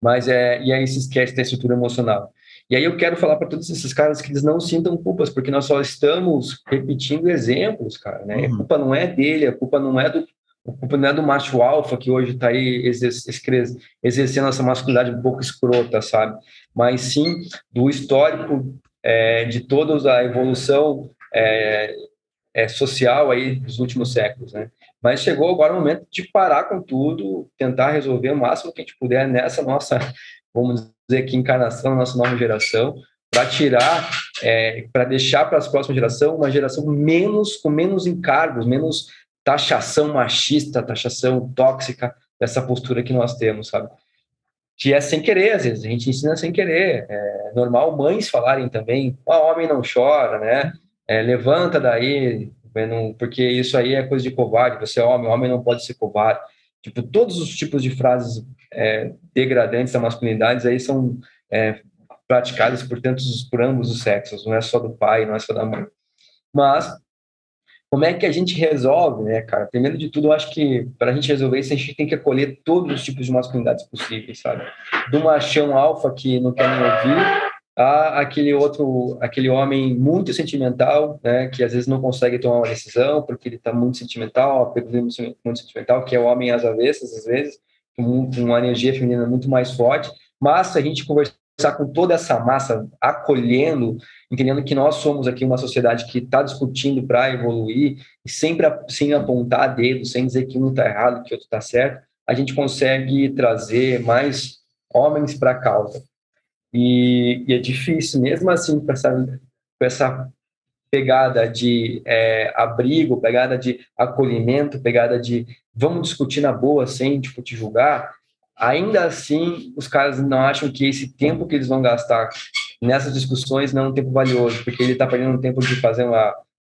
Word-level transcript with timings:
Mas 0.00 0.28
é, 0.28 0.62
e 0.62 0.72
aí 0.72 0.86
se 0.86 0.98
esquece 0.98 1.34
da 1.34 1.42
estrutura 1.42 1.74
emocional. 1.74 2.32
E 2.70 2.76
aí 2.76 2.84
eu 2.84 2.96
quero 2.96 3.16
falar 3.16 3.36
para 3.36 3.48
todos 3.48 3.68
esses 3.70 3.92
caras 3.92 4.20
que 4.20 4.30
eles 4.30 4.42
não 4.42 4.60
sintam 4.60 4.96
culpas, 4.96 5.30
porque 5.30 5.50
nós 5.50 5.64
só 5.64 5.80
estamos 5.80 6.62
repetindo 6.66 7.28
exemplos, 7.28 7.96
cara, 7.96 8.24
né? 8.24 8.36
Uhum. 8.36 8.44
A 8.44 8.56
culpa 8.56 8.78
não 8.78 8.94
é 8.94 9.06
dele, 9.06 9.46
a 9.46 9.52
culpa 9.52 9.78
não 9.78 9.98
é 9.98 10.10
do 10.10 10.26
culpa 10.72 10.96
não 10.96 11.08
é 11.08 11.12
do 11.12 11.22
macho 11.22 11.62
alfa 11.62 11.96
que 11.96 12.10
hoje 12.10 12.32
está 12.32 12.48
aí 12.48 12.90
exercendo 14.02 14.48
essa 14.48 14.62
masculinidade 14.62 15.16
um 15.16 15.22
pouco 15.22 15.40
escrota, 15.40 16.00
sabe? 16.02 16.38
Mas 16.74 17.00
sim 17.02 17.40
do 17.72 17.88
histórico 17.88 18.74
é, 19.02 19.44
de 19.44 19.60
toda 19.60 20.12
a 20.12 20.24
evolução 20.24 21.10
é, 21.34 21.94
é, 22.54 22.68
social 22.68 23.30
aí 23.30 23.56
dos 23.56 23.78
últimos 23.78 24.12
séculos, 24.12 24.52
né? 24.52 24.70
Mas 25.02 25.20
chegou 25.20 25.50
agora 25.50 25.72
o 25.72 25.76
momento 25.76 26.06
de 26.10 26.24
parar 26.24 26.64
com 26.64 26.82
tudo, 26.82 27.48
tentar 27.56 27.92
resolver 27.92 28.30
o 28.30 28.36
máximo 28.36 28.72
que 28.72 28.80
a 28.80 28.84
gente 28.84 28.96
puder 28.98 29.28
nessa 29.28 29.62
nossa, 29.62 29.98
vamos 30.52 30.90
dizer 31.08 31.22
aqui, 31.22 31.36
encarnação, 31.36 31.94
nossa 31.94 32.18
nova 32.18 32.36
geração, 32.36 32.96
para 33.30 33.46
tirar, 33.46 34.10
é, 34.42 34.86
para 34.92 35.04
deixar 35.04 35.44
para 35.44 35.58
as 35.58 35.68
próximas 35.68 35.94
gerações 35.94 36.32
uma 36.32 36.50
geração 36.50 36.86
menos, 36.86 37.56
com 37.56 37.68
menos 37.68 38.06
encargos, 38.06 38.66
menos 38.66 39.08
taxação 39.46 40.12
machista, 40.12 40.82
taxação 40.82 41.48
tóxica 41.54 42.12
dessa 42.38 42.60
postura 42.60 43.04
que 43.04 43.12
nós 43.12 43.36
temos, 43.36 43.68
sabe? 43.68 43.88
Que 44.76 44.92
é 44.92 45.00
sem 45.00 45.22
querer, 45.22 45.52
às 45.52 45.62
vezes, 45.62 45.84
a 45.84 45.88
gente 45.88 46.10
ensina 46.10 46.36
sem 46.36 46.50
querer. 46.50 47.06
É 47.08 47.52
normal 47.54 47.96
mães 47.96 48.28
falarem 48.28 48.68
também, 48.68 49.16
o 49.24 49.32
oh, 49.32 49.52
homem 49.52 49.68
não 49.68 49.80
chora, 49.80 50.40
né? 50.40 50.72
É, 51.06 51.22
levanta 51.22 51.78
daí, 51.78 52.50
porque 53.16 53.48
isso 53.48 53.78
aí 53.78 53.94
é 53.94 54.02
coisa 54.02 54.28
de 54.28 54.34
covarde, 54.34 54.80
você 54.80 54.98
é 54.98 55.04
homem, 55.04 55.30
homem 55.30 55.48
não 55.48 55.62
pode 55.62 55.86
ser 55.86 55.94
covarde. 55.94 56.40
Tipo, 56.82 57.00
todos 57.04 57.38
os 57.38 57.56
tipos 57.56 57.84
de 57.84 57.90
frases 57.90 58.44
é, 58.74 59.12
degradantes 59.32 59.92
da 59.92 60.00
masculinidade 60.00 60.66
aí 60.66 60.80
são 60.80 61.20
é, 61.48 61.80
praticadas 62.26 62.82
por 62.82 63.00
tantos, 63.00 63.44
por 63.44 63.62
ambos 63.62 63.92
os 63.92 64.02
sexos, 64.02 64.44
não 64.44 64.54
é 64.54 64.60
só 64.60 64.80
do 64.80 64.90
pai, 64.90 65.24
não 65.24 65.36
é 65.36 65.38
só 65.38 65.54
da 65.54 65.64
mãe. 65.64 65.86
Mas 66.52 66.92
como 67.90 68.04
é 68.04 68.12
que 68.12 68.26
a 68.26 68.32
gente 68.32 68.54
resolve, 68.54 69.22
né, 69.22 69.42
cara? 69.42 69.66
Primeiro 69.66 69.96
de 69.96 70.08
tudo, 70.08 70.28
eu 70.28 70.32
acho 70.32 70.50
que 70.52 70.88
para 70.98 71.12
a 71.12 71.14
gente 71.14 71.28
resolver 71.28 71.58
isso, 71.58 71.72
a 71.72 71.76
gente 71.76 71.94
tem 71.94 72.06
que 72.06 72.14
acolher 72.14 72.60
todos 72.64 72.92
os 72.92 73.04
tipos 73.04 73.26
de 73.26 73.32
masculinidades 73.32 73.84
possíveis, 73.84 74.40
sabe? 74.40 74.64
Do 75.10 75.20
machão 75.20 75.76
alfa 75.76 76.12
que 76.12 76.40
não 76.40 76.52
quer 76.52 76.68
nem 76.68 76.84
ouvir, 76.84 77.46
a 77.76 78.20
aquele 78.20 78.54
outro, 78.54 79.18
aquele 79.20 79.50
homem 79.50 79.94
muito 79.94 80.32
sentimental, 80.32 81.20
né, 81.22 81.48
que 81.48 81.62
às 81.62 81.72
vezes 81.72 81.86
não 81.86 82.00
consegue 82.00 82.38
tomar 82.38 82.56
uma 82.56 82.68
decisão 82.68 83.22
porque 83.22 83.48
ele 83.48 83.56
está 83.56 83.72
muito 83.72 83.98
sentimental, 83.98 84.74
muito 85.44 85.58
sentimental, 85.58 86.04
que 86.04 86.16
é 86.16 86.18
o 86.18 86.24
homem 86.24 86.50
às 86.50 86.64
avessas, 86.64 87.12
às 87.12 87.26
vezes, 87.26 87.58
com 87.94 88.30
uma 88.38 88.58
energia 88.58 88.94
feminina 88.94 89.26
muito 89.26 89.48
mais 89.48 89.72
forte. 89.72 90.10
Mas 90.40 90.74
a 90.76 90.80
gente 90.80 91.04
conversar 91.56 91.76
com 91.76 91.90
toda 91.90 92.14
essa 92.14 92.38
massa, 92.38 92.86
acolhendo, 93.00 93.96
entendendo 94.30 94.62
que 94.62 94.74
nós 94.74 94.96
somos 94.96 95.26
aqui 95.26 95.44
uma 95.44 95.56
sociedade 95.56 96.06
que 96.06 96.18
está 96.18 96.42
discutindo 96.42 97.02
para 97.02 97.32
evoluir, 97.32 97.98
e 98.24 98.30
sempre 98.30 98.66
sem 98.88 99.14
apontar 99.14 99.74
dedo, 99.74 100.04
sem 100.04 100.26
dizer 100.26 100.46
que 100.46 100.58
um 100.58 100.68
está 100.68 100.86
errado, 100.86 101.22
que 101.24 101.32
outro 101.32 101.46
está 101.46 101.60
certo, 101.60 102.04
a 102.26 102.34
gente 102.34 102.54
consegue 102.54 103.30
trazer 103.30 104.00
mais 104.00 104.58
homens 104.92 105.34
para 105.34 105.52
a 105.52 105.58
causa. 105.58 106.04
E, 106.72 107.44
e, 107.48 107.54
é 107.54 107.58
difícil, 107.58 108.20
mesmo 108.20 108.50
assim, 108.50 108.78
com 108.78 108.92
essa, 108.92 109.12
com 109.78 109.84
essa 109.84 110.28
pegada 110.90 111.48
de 111.48 112.02
é, 112.04 112.52
abrigo, 112.54 113.20
pegada 113.20 113.56
de 113.56 113.80
acolhimento, 113.96 114.80
pegada 114.80 115.18
de 115.18 115.46
vamos 115.74 116.08
discutir 116.08 116.40
na 116.40 116.52
boa 116.52 116.86
sem 116.86 117.20
tipo, 117.20 117.40
te 117.42 117.56
julgar, 117.56 118.14
ainda 118.56 119.04
assim 119.04 119.72
os 119.76 119.86
caras 119.86 120.20
não 120.20 120.40
acham 120.40 120.70
que 120.70 120.86
esse 120.86 121.12
tempo 121.14 121.46
que 121.46 121.54
eles 121.54 121.68
vão 121.68 121.82
gastar 121.82 122.30
nessas 122.80 123.14
discussões 123.14 123.72
não 123.72 123.86
é 123.86 123.88
um 123.88 123.94
tempo 123.94 124.10
valioso, 124.10 124.64
porque 124.64 124.82
ele 124.82 124.92
está 124.92 125.06
perdendo 125.06 125.36
um 125.36 125.40
tempo 125.40 125.60
de 125.60 125.76
fazer 125.76 126.04
uma 126.04 126.34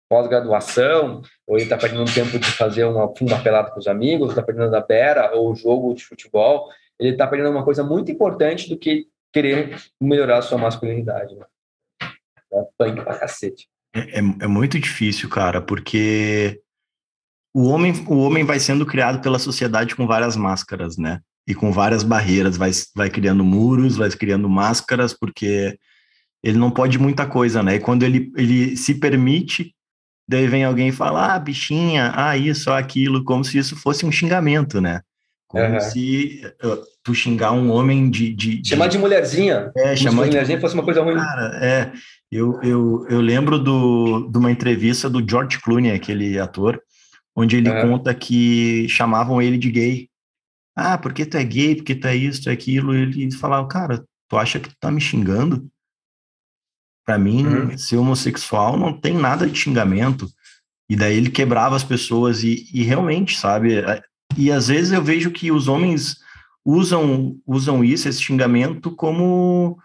pós-graduação, 0.10 1.22
ou 1.48 1.56
ele 1.56 1.64
está 1.64 1.78
perdendo 1.78 2.02
um 2.02 2.14
tempo 2.14 2.38
de 2.38 2.52
fazer 2.52 2.84
uma, 2.84 3.06
uma 3.06 3.40
pelada 3.42 3.72
com 3.72 3.80
os 3.80 3.88
amigos, 3.88 4.30
está 4.30 4.44
perdendo 4.44 4.76
a 4.76 4.82
pera, 4.82 5.34
ou 5.34 5.56
jogo 5.56 5.94
de 5.94 6.04
futebol, 6.04 6.68
ele 7.00 7.12
está 7.12 7.26
perdendo 7.26 7.52
uma 7.52 7.64
coisa 7.64 7.82
muito 7.84 8.12
importante 8.12 8.70
do 8.70 8.78
que 8.78 9.08
querer 9.32 9.82
melhorar 10.02 10.40
a 10.40 10.42
sua 10.42 10.58
masculinidade. 10.58 11.36
Né? 11.36 11.46
É 12.54 12.64
punk 12.78 13.02
pra 13.04 13.18
cacete. 13.18 13.70
É, 13.96 14.20
é, 14.20 14.24
é, 14.42 14.48
muito 14.48 14.78
difícil, 14.78 15.30
cara, 15.30 15.62
porque 15.62 16.62
o 17.54 17.70
homem, 17.70 17.94
o 18.10 18.18
homem 18.20 18.44
vai 18.44 18.60
sendo 18.60 18.86
criado 18.86 19.22
pela 19.22 19.40
sociedade 19.40 19.96
com 19.96 20.06
várias 20.06 20.36
máscaras, 20.36 20.98
né? 20.98 21.22
E 21.52 21.54
com 21.54 21.70
várias 21.70 22.02
barreiras, 22.02 22.56
vai, 22.56 22.72
vai 22.96 23.10
criando 23.10 23.44
muros, 23.44 23.98
vai 23.98 24.10
criando 24.10 24.48
máscaras, 24.48 25.14
porque 25.14 25.78
ele 26.42 26.58
não 26.58 26.72
pode 26.72 26.98
muita 26.98 27.26
coisa, 27.26 27.62
né? 27.62 27.76
E 27.76 27.80
quando 27.80 28.04
ele, 28.04 28.32
ele 28.38 28.78
se 28.78 28.96
permite, 28.96 29.76
daí 30.26 30.48
vem 30.48 30.64
alguém 30.64 30.88
e 30.88 30.94
fala, 30.94 31.36
ah, 31.36 31.40
bichinha, 31.40 32.14
ah, 32.16 32.38
isso, 32.38 32.72
aquilo, 32.72 33.26
como 33.26 33.44
se 33.44 33.58
isso 33.58 33.76
fosse 33.76 34.06
um 34.06 34.12
xingamento, 34.14 34.80
né? 34.80 35.02
Como 35.46 35.66
uhum. 35.66 35.80
se 35.82 36.42
uh, 36.64 36.82
tu 37.04 37.14
xingar 37.14 37.52
um 37.52 37.70
homem 37.70 38.10
de. 38.10 38.34
de, 38.34 38.62
de... 38.62 38.70
Chamar 38.70 38.88
de 38.88 38.98
mulherzinha. 38.98 39.70
É, 39.76 39.94
chamar 39.94 40.24
de 40.24 40.30
mulherzinha 40.30 40.62
fosse 40.62 40.74
uma 40.74 40.86
coisa 40.86 41.04
ruim. 41.04 41.16
Cara, 41.16 41.60
é. 41.62 41.92
Eu, 42.32 42.58
eu, 42.64 43.06
eu 43.10 43.20
lembro 43.20 43.60
do, 43.60 44.30
de 44.32 44.38
uma 44.38 44.50
entrevista 44.50 45.10
do 45.10 45.22
George 45.30 45.60
Clooney, 45.60 45.92
aquele 45.92 46.40
ator, 46.40 46.82
onde 47.36 47.58
ele 47.58 47.70
uhum. 47.70 47.90
conta 47.90 48.14
que 48.14 48.88
chamavam 48.88 49.42
ele 49.42 49.58
de 49.58 49.70
gay. 49.70 50.11
Ah, 50.76 50.98
porque 50.98 51.26
tu 51.26 51.38
é 51.38 51.44
gay, 51.44 51.76
porque 51.76 51.96
tu 51.96 52.08
é 52.08 52.16
isso, 52.16 52.44
tu 52.44 52.50
é 52.50 52.54
aquilo. 52.54 52.94
Ele 52.94 53.32
falava, 53.32 53.68
cara, 53.68 54.06
tu 54.30 54.38
acha 54.38 54.60
que 54.60 54.70
tu 54.70 54.76
tá 54.80 54.90
me 54.90 55.02
xingando? 55.02 55.70
Para 57.06 57.18
mim, 57.18 57.46
uhum. 57.46 57.78
ser 57.78 57.98
homossexual 57.98 58.78
não 58.78 58.94
tem 58.94 59.14
nada 59.14 59.48
de 59.48 59.58
xingamento. 59.58 60.28
E 60.90 60.96
daí 60.96 61.16
ele 61.18 61.30
quebrava 61.30 61.76
as 61.76 61.84
pessoas 61.84 62.44
e, 62.44 62.70
e 62.74 62.84
realmente, 62.84 63.38
sabe? 63.38 63.84
E 64.38 64.52
às 64.52 64.68
vezes 64.68 64.92
eu 64.92 65.04
vejo 65.04 65.32
que 65.32 65.52
os 65.52 65.68
homens 65.68 66.18
usam 66.66 67.38
usam 67.46 67.84
isso, 67.84 68.08
esse 68.08 68.22
xingamento, 68.22 68.96
como 68.96 69.78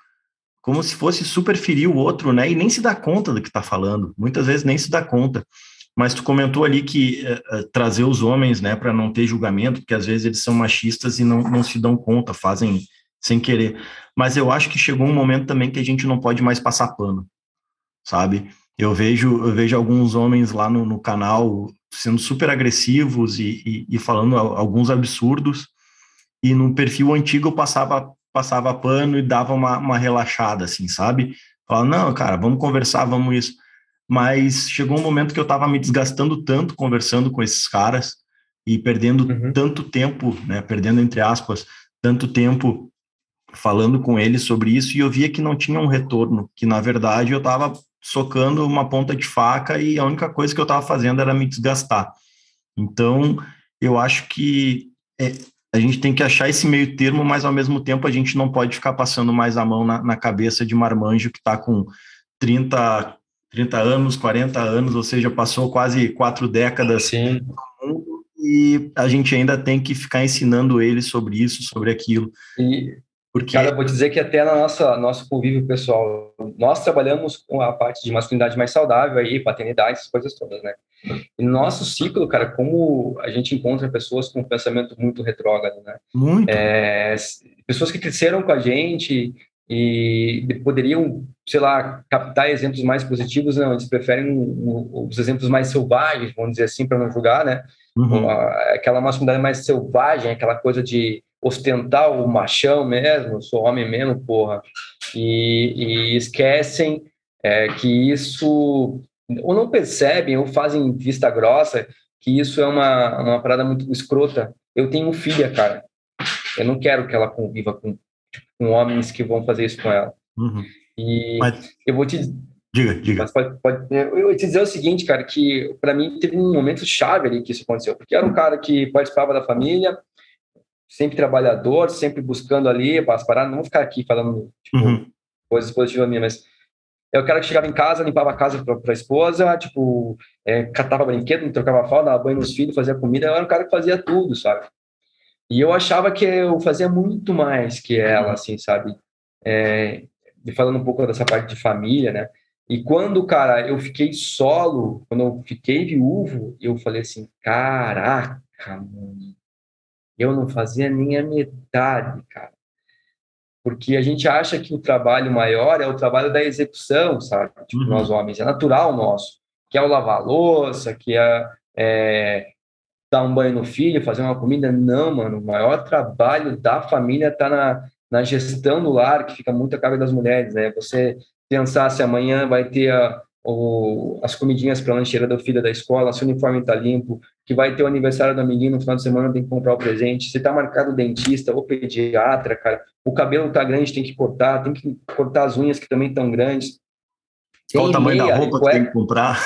como 0.60 0.82
se 0.82 0.96
fosse 0.96 1.24
super 1.24 1.56
ferir 1.56 1.88
o 1.88 1.94
outro, 1.94 2.32
né? 2.32 2.50
E 2.50 2.54
nem 2.56 2.68
se 2.68 2.80
dá 2.80 2.94
conta 2.94 3.32
do 3.32 3.40
que 3.40 3.48
está 3.48 3.62
falando. 3.62 4.12
Muitas 4.18 4.46
vezes 4.46 4.64
nem 4.64 4.76
se 4.76 4.90
dá 4.90 5.02
conta. 5.02 5.46
Mas 5.96 6.12
tu 6.12 6.22
comentou 6.22 6.64
ali 6.64 6.82
que 6.82 7.24
uh, 7.24 7.56
uh, 7.56 7.68
trazer 7.72 8.04
os 8.04 8.22
homens, 8.22 8.60
né, 8.60 8.76
para 8.76 8.92
não 8.92 9.12
ter 9.12 9.26
julgamento, 9.26 9.80
porque 9.80 9.94
às 9.94 10.04
vezes 10.04 10.26
eles 10.26 10.42
são 10.42 10.52
machistas 10.52 11.18
e 11.18 11.24
não, 11.24 11.42
não 11.42 11.62
se 11.62 11.78
dão 11.78 11.96
conta, 11.96 12.34
fazem 12.34 12.82
sem 13.20 13.40
querer. 13.40 13.80
Mas 14.14 14.36
eu 14.36 14.52
acho 14.52 14.68
que 14.68 14.78
chegou 14.78 15.06
um 15.06 15.14
momento 15.14 15.46
também 15.46 15.70
que 15.70 15.80
a 15.80 15.84
gente 15.84 16.06
não 16.06 16.20
pode 16.20 16.42
mais 16.42 16.60
passar 16.60 16.88
pano, 16.88 17.26
sabe? 18.06 18.50
Eu 18.78 18.94
vejo, 18.94 19.42
eu 19.42 19.54
vejo 19.54 19.74
alguns 19.74 20.14
homens 20.14 20.52
lá 20.52 20.68
no, 20.68 20.84
no 20.84 21.00
canal 21.00 21.66
sendo 21.90 22.18
super 22.18 22.50
agressivos 22.50 23.38
e, 23.38 23.62
e, 23.64 23.86
e, 23.88 23.98
falando 23.98 24.36
alguns 24.36 24.90
absurdos, 24.90 25.68
e 26.42 26.52
no 26.54 26.74
perfil 26.74 27.14
antigo 27.14 27.48
eu 27.48 27.52
passava, 27.52 28.12
passava 28.32 28.74
pano 28.74 29.18
e 29.18 29.22
dava 29.22 29.54
uma, 29.54 29.78
uma 29.78 29.96
relaxada, 29.96 30.66
assim, 30.66 30.88
sabe? 30.88 31.34
Falava, 31.66 31.86
não, 31.86 32.14
cara, 32.14 32.36
vamos 32.36 32.58
conversar, 32.58 33.06
vamos 33.06 33.34
isso. 33.34 33.54
Mas 34.08 34.70
chegou 34.70 34.98
um 34.98 35.02
momento 35.02 35.34
que 35.34 35.40
eu 35.40 35.44
estava 35.44 35.66
me 35.66 35.78
desgastando 35.78 36.42
tanto 36.44 36.74
conversando 36.74 37.30
com 37.30 37.42
esses 37.42 37.66
caras 37.66 38.16
e 38.66 38.78
perdendo 38.78 39.28
uhum. 39.28 39.52
tanto 39.52 39.82
tempo, 39.82 40.36
né, 40.46 40.60
perdendo 40.60 41.00
entre 41.00 41.20
aspas, 41.20 41.66
tanto 42.02 42.28
tempo 42.28 42.90
falando 43.52 44.00
com 44.00 44.18
eles 44.18 44.42
sobre 44.42 44.70
isso 44.70 44.96
e 44.96 45.00
eu 45.00 45.10
via 45.10 45.30
que 45.30 45.40
não 45.40 45.56
tinha 45.56 45.80
um 45.80 45.86
retorno, 45.86 46.50
que 46.54 46.66
na 46.66 46.80
verdade 46.80 47.32
eu 47.32 47.38
estava 47.38 47.72
socando 48.02 48.64
uma 48.64 48.88
ponta 48.88 49.16
de 49.16 49.24
faca 49.24 49.80
e 49.80 49.98
a 49.98 50.04
única 50.04 50.28
coisa 50.28 50.54
que 50.54 50.60
eu 50.60 50.64
estava 50.64 50.86
fazendo 50.86 51.20
era 51.20 51.34
me 51.34 51.46
desgastar. 51.46 52.12
Então, 52.76 53.36
eu 53.80 53.98
acho 53.98 54.28
que 54.28 54.88
é, 55.20 55.32
a 55.74 55.80
gente 55.80 55.98
tem 55.98 56.14
que 56.14 56.22
achar 56.22 56.48
esse 56.48 56.66
meio 56.66 56.96
termo, 56.96 57.24
mas 57.24 57.44
ao 57.44 57.52
mesmo 57.52 57.80
tempo 57.80 58.06
a 58.06 58.10
gente 58.10 58.36
não 58.36 58.50
pode 58.52 58.76
ficar 58.76 58.92
passando 58.92 59.32
mais 59.32 59.56
a 59.56 59.64
mão 59.64 59.84
na, 59.84 60.02
na 60.02 60.16
cabeça 60.16 60.64
de 60.64 60.74
marmanjo 60.74 61.30
que 61.30 61.38
está 61.38 61.56
com 61.56 61.84
30, 62.38 63.16
30 63.56 63.78
anos, 63.78 64.16
40 64.16 64.60
anos, 64.60 64.94
ou 64.94 65.02
seja, 65.02 65.30
passou 65.30 65.70
quase 65.70 66.10
quatro 66.10 66.46
décadas 66.46 67.04
Sim. 67.04 67.40
e 68.38 68.90
a 68.94 69.08
gente 69.08 69.34
ainda 69.34 69.56
tem 69.56 69.82
que 69.82 69.94
ficar 69.94 70.22
ensinando 70.22 70.82
ele 70.82 71.00
sobre 71.00 71.42
isso, 71.42 71.62
sobre 71.62 71.90
aquilo. 71.90 72.30
E 72.58 72.98
porque... 73.32 73.52
Cara, 73.52 73.74
vou 73.74 73.84
dizer 73.84 74.10
que 74.10 74.20
até 74.20 74.42
na 74.44 74.54
nossa 74.54 74.96
nosso 74.96 75.28
convívio 75.28 75.66
pessoal, 75.66 76.34
nós 76.58 76.82
trabalhamos 76.82 77.36
com 77.36 77.60
a 77.60 77.72
parte 77.72 78.02
de 78.02 78.10
masculinidade 78.10 78.56
mais 78.56 78.70
saudável 78.70 79.18
aí, 79.18 79.40
paternidade, 79.40 79.92
essas 79.98 80.08
coisas 80.08 80.34
todas, 80.34 80.62
né? 80.62 80.72
E 81.38 81.44
no 81.44 81.52
nosso 81.52 81.84
ciclo, 81.84 82.26
cara, 82.28 82.46
como 82.46 83.18
a 83.20 83.30
gente 83.30 83.54
encontra 83.54 83.90
pessoas 83.90 84.30
com 84.30 84.40
um 84.40 84.44
pensamento 84.44 84.94
muito 84.98 85.22
retrógrado, 85.22 85.82
né? 85.82 85.96
Muito. 86.14 86.48
É, 86.48 87.14
pessoas 87.66 87.90
que 87.90 87.98
cresceram 87.98 88.42
com 88.42 88.52
a 88.52 88.58
gente 88.58 89.34
e 89.68 90.60
poderiam, 90.62 91.24
sei 91.46 91.60
lá, 91.60 92.04
captar 92.08 92.50
exemplos 92.50 92.82
mais 92.82 93.02
positivos, 93.02 93.56
não, 93.56 93.72
eles 93.72 93.88
preferem 93.88 94.26
os 94.92 95.18
exemplos 95.18 95.48
mais 95.48 95.68
selvagens, 95.68 96.32
vamos 96.36 96.52
dizer 96.52 96.64
assim, 96.64 96.86
para 96.86 96.98
não 96.98 97.10
julgar, 97.10 97.44
né? 97.44 97.64
Uhum. 97.96 98.28
Aquela 98.28 99.00
masculinidade 99.00 99.42
mais 99.42 99.64
selvagem, 99.64 100.30
aquela 100.30 100.54
coisa 100.54 100.82
de 100.82 101.22
ostentar 101.42 102.10
o 102.10 102.28
machão 102.28 102.84
mesmo, 102.84 103.42
sou 103.42 103.64
homem 103.64 103.88
mesmo, 103.88 104.20
porra, 104.20 104.62
e, 105.14 105.74
e 105.76 106.16
esquecem 106.16 107.02
é, 107.42 107.68
que 107.68 107.88
isso, 108.10 109.00
ou 109.42 109.54
não 109.54 109.70
percebem, 109.70 110.36
ou 110.36 110.46
fazem 110.46 110.96
vista 110.96 111.30
grossa, 111.30 111.86
que 112.20 112.38
isso 112.38 112.60
é 112.60 112.66
uma, 112.66 113.20
uma 113.20 113.42
parada 113.42 113.64
muito 113.64 113.90
escrota. 113.90 114.52
Eu 114.74 114.90
tenho 114.90 115.12
filha, 115.12 115.50
cara, 115.50 115.84
eu 116.58 116.64
não 116.64 116.78
quero 116.78 117.06
que 117.06 117.14
ela 117.14 117.28
conviva 117.28 117.72
com, 117.72 117.96
tipo, 118.40 118.46
com 118.58 118.70
homens 118.70 119.10
que 119.10 119.24
vão 119.24 119.44
fazer 119.44 119.64
isso 119.64 119.80
com 119.82 119.90
ela. 119.90 120.12
Uhum. 120.36 120.64
E 120.98 121.38
Mas... 121.38 121.70
eu 121.86 121.94
vou 121.94 122.06
te 122.06 122.20
Diga, 122.74 122.94
diga. 122.94 123.22
Mas 123.22 123.32
pode, 123.32 123.58
pode, 123.62 123.86
eu 123.90 124.22
vou 124.26 124.36
te 124.36 124.44
dizer 124.44 124.60
o 124.60 124.66
seguinte, 124.66 125.06
cara, 125.06 125.24
que 125.24 125.74
para 125.80 125.94
mim 125.94 126.18
teve 126.18 126.36
um 126.36 126.52
momento 126.52 126.84
chave 126.84 127.26
ali 127.26 127.42
que 127.42 127.52
isso 127.52 127.62
aconteceu, 127.62 127.96
porque 127.96 128.14
era 128.14 128.26
um 128.26 128.34
cara 128.34 128.58
que 128.58 128.86
participava 128.88 129.32
da 129.32 129.42
família, 129.42 129.98
sempre 130.86 131.16
trabalhador, 131.16 131.88
sempre 131.88 132.20
buscando 132.20 132.68
ali 132.68 132.98
as 132.98 133.26
paradas, 133.26 133.50
não 133.50 133.58
vou 133.58 133.64
ficar 133.64 133.80
aqui 133.80 134.04
falando 134.06 134.50
tipo, 134.62 134.76
uhum. 134.76 135.10
coisas 135.48 135.70
positivas 135.70 136.06
minhas, 136.06 136.22
mas 136.22 136.44
é 137.14 137.18
o 137.18 137.24
cara 137.24 137.40
que 137.40 137.46
chegava 137.46 137.66
em 137.66 137.72
casa, 137.72 138.04
limpava 138.04 138.30
a 138.30 138.36
casa 138.36 138.62
para 138.62 138.78
a 138.86 138.92
esposa, 138.92 139.56
tipo, 139.56 140.18
é, 140.44 140.64
catava 140.64 141.06
brinquedo, 141.06 141.50
trocava 141.50 141.88
falda, 141.88 142.10
dava 142.10 142.24
banho 142.24 142.36
nos 142.36 142.54
filhos, 142.54 142.74
fazia 142.74 142.94
comida, 142.94 143.26
eu 143.26 143.34
era 143.34 143.44
um 143.44 143.48
cara 143.48 143.64
que 143.64 143.70
fazia 143.70 143.96
tudo, 143.96 144.36
sabe? 144.36 144.66
E 145.48 145.60
eu 145.60 145.72
achava 145.72 146.10
que 146.10 146.24
eu 146.24 146.58
fazia 146.60 146.88
muito 146.88 147.32
mais 147.32 147.80
que 147.80 147.98
ela, 147.98 148.32
assim, 148.32 148.58
sabe? 148.58 148.96
É, 149.44 150.04
falando 150.54 150.78
um 150.78 150.84
pouco 150.84 151.06
dessa 151.06 151.24
parte 151.24 151.54
de 151.54 151.60
família, 151.60 152.12
né? 152.12 152.28
E 152.68 152.82
quando, 152.82 153.24
cara, 153.24 153.66
eu 153.68 153.78
fiquei 153.78 154.12
solo, 154.12 155.06
quando 155.08 155.22
eu 155.22 155.42
fiquei 155.46 155.84
viúvo, 155.84 156.56
eu 156.60 156.76
falei 156.76 157.02
assim, 157.02 157.28
caraca, 157.40 158.42
mano, 158.68 159.36
eu 160.18 160.34
não 160.34 160.48
fazia 160.48 160.90
nem 160.90 161.16
a 161.16 161.22
metade, 161.22 162.22
cara. 162.28 162.52
Porque 163.62 163.96
a 163.96 164.02
gente 164.02 164.28
acha 164.28 164.58
que 164.58 164.74
o 164.74 164.78
trabalho 164.78 165.30
maior 165.30 165.80
é 165.80 165.86
o 165.86 165.96
trabalho 165.96 166.32
da 166.32 166.42
execução, 166.42 167.20
sabe? 167.20 167.52
Tipo, 167.68 167.82
uhum. 167.82 167.88
nós 167.88 168.10
homens, 168.10 168.40
é 168.40 168.44
natural 168.44 168.96
nosso. 168.96 169.40
que 169.70 169.78
é 169.78 169.82
o 169.82 169.88
lavar 169.88 170.24
louça, 170.24 170.94
que 170.94 171.16
é, 171.16 171.48
é 171.76 172.52
dar 173.16 173.22
um 173.22 173.34
banho 173.34 173.54
no 173.54 173.64
filho, 173.64 174.02
fazer 174.02 174.22
uma 174.22 174.38
comida. 174.38 174.70
Não, 174.70 175.14
mano, 175.14 175.38
o 175.38 175.44
maior 175.44 175.84
trabalho 175.84 176.56
da 176.56 176.82
família 176.82 177.28
está 177.28 177.48
na, 177.48 177.84
na 178.10 178.22
gestão 178.22 178.82
do 178.82 178.92
lar, 178.92 179.26
que 179.26 179.36
fica 179.36 179.52
muito 179.52 179.74
a 179.74 179.78
cargo 179.78 179.98
das 179.98 180.12
mulheres, 180.12 180.54
né? 180.54 180.72
Você 180.72 181.16
pensar 181.48 181.88
se 181.90 182.02
amanhã 182.02 182.46
vai 182.46 182.68
ter 182.68 182.90
a, 182.90 183.22
o, 183.44 184.20
as 184.22 184.34
comidinhas 184.34 184.80
para 184.80 184.92
a 184.92 184.96
lancheira 184.96 185.26
do 185.26 185.38
filho 185.38 185.62
da 185.62 185.70
escola, 185.70 186.12
se 186.12 186.22
o 186.22 186.28
uniforme 186.28 186.60
está 186.60 186.74
limpo, 186.74 187.20
que 187.44 187.54
vai 187.54 187.74
ter 187.74 187.82
o 187.82 187.86
aniversário 187.86 188.34
da 188.34 188.44
menina 188.44 188.76
no 188.76 188.80
final 188.80 188.96
de 188.96 189.02
semana, 189.02 189.32
tem 189.32 189.42
que 189.42 189.48
comprar 189.48 189.74
o 189.74 189.78
presente, 189.78 190.30
se 190.30 190.36
está 190.36 190.52
marcado 190.52 190.94
dentista 190.94 191.54
ou 191.54 191.62
pediatra, 191.62 192.56
cara, 192.56 192.82
o 193.04 193.12
cabelo 193.12 193.48
está 193.48 193.64
grande, 193.64 193.94
tem 193.94 194.02
que 194.02 194.14
cortar, 194.14 194.62
tem 194.62 194.72
que 194.72 194.98
cortar 195.16 195.44
as 195.44 195.56
unhas 195.56 195.78
que 195.78 195.88
também 195.88 196.08
estão 196.08 196.30
grandes. 196.30 196.80
Qual 197.72 197.86
o 197.86 197.92
tamanho 197.92 198.22
meia, 198.22 198.32
da 198.32 198.38
roupa 198.38 198.60
cueca, 198.60 198.70
que 198.70 198.84
tem 198.84 198.86
que 198.86 198.92
comprar? 198.92 199.40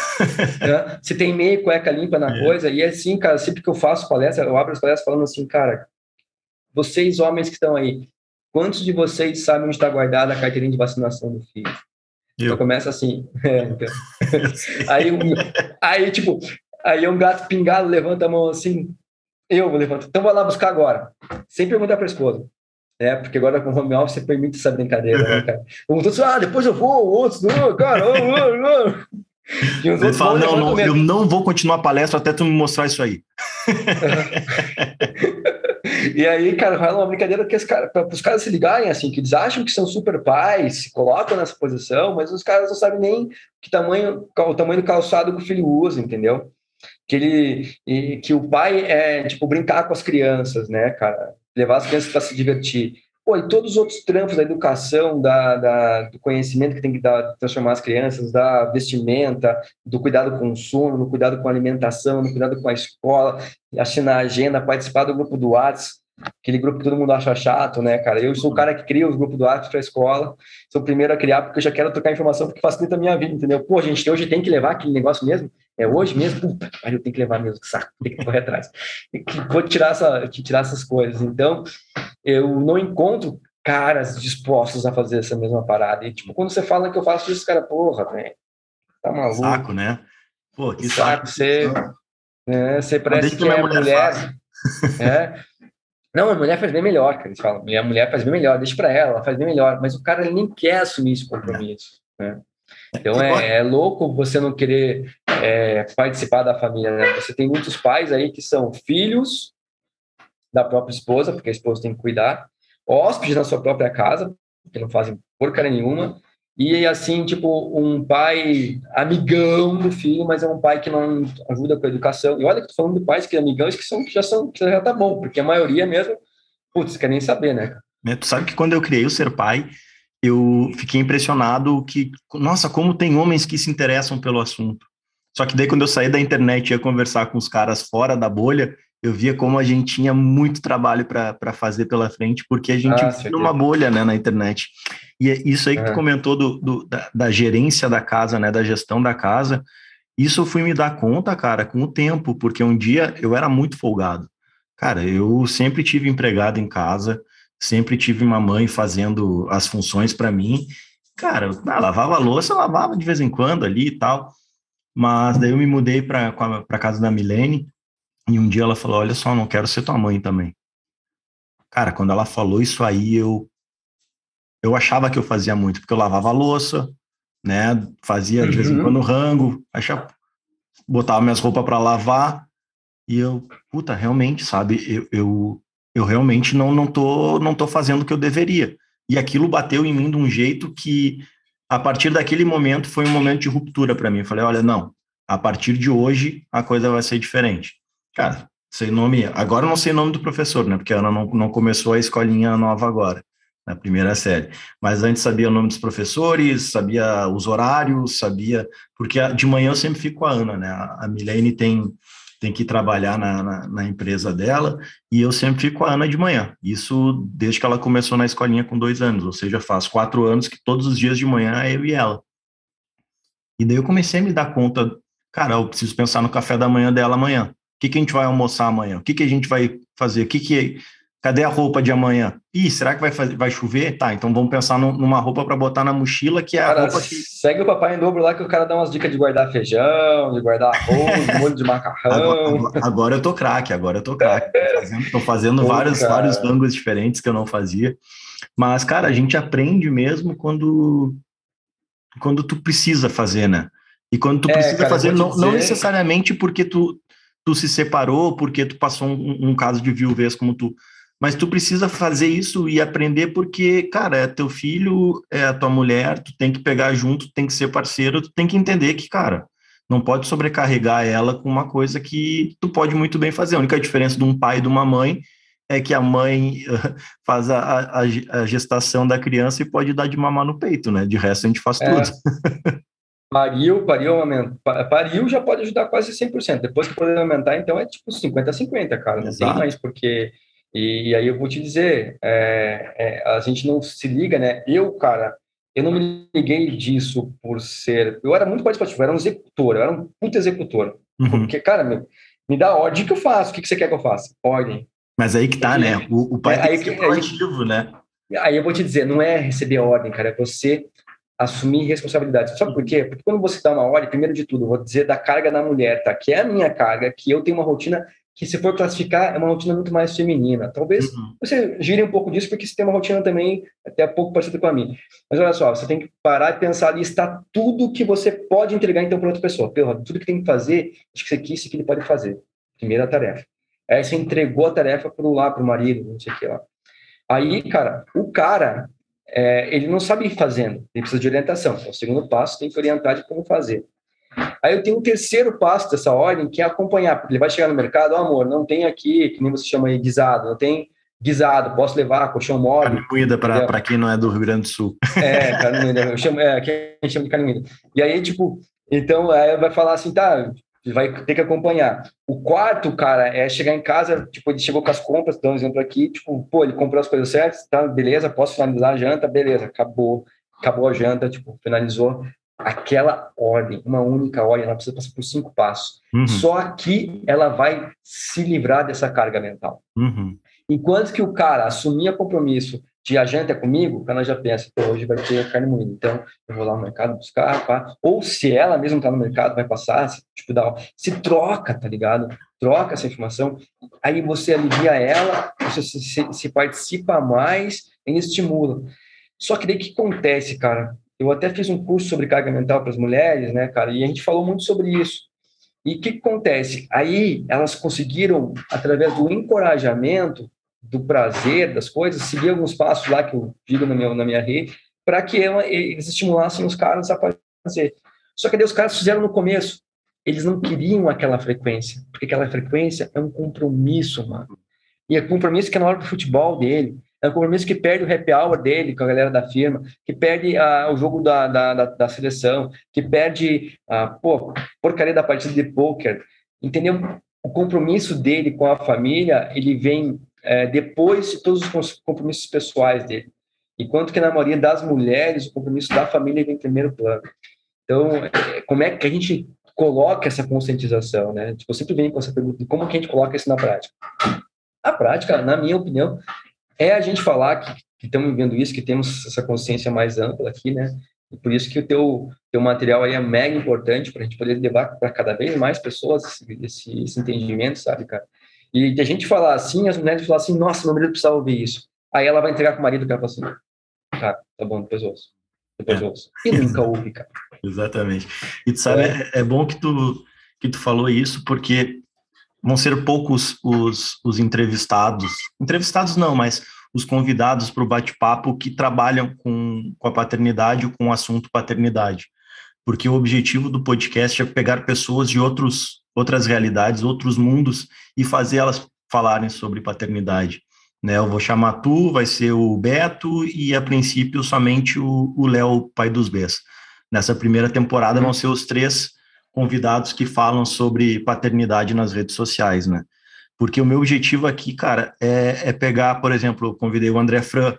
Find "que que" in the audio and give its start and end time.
227.81-227.99, 229.03-229.23, 230.27-230.79, 303.55-303.69, 457.57-458.07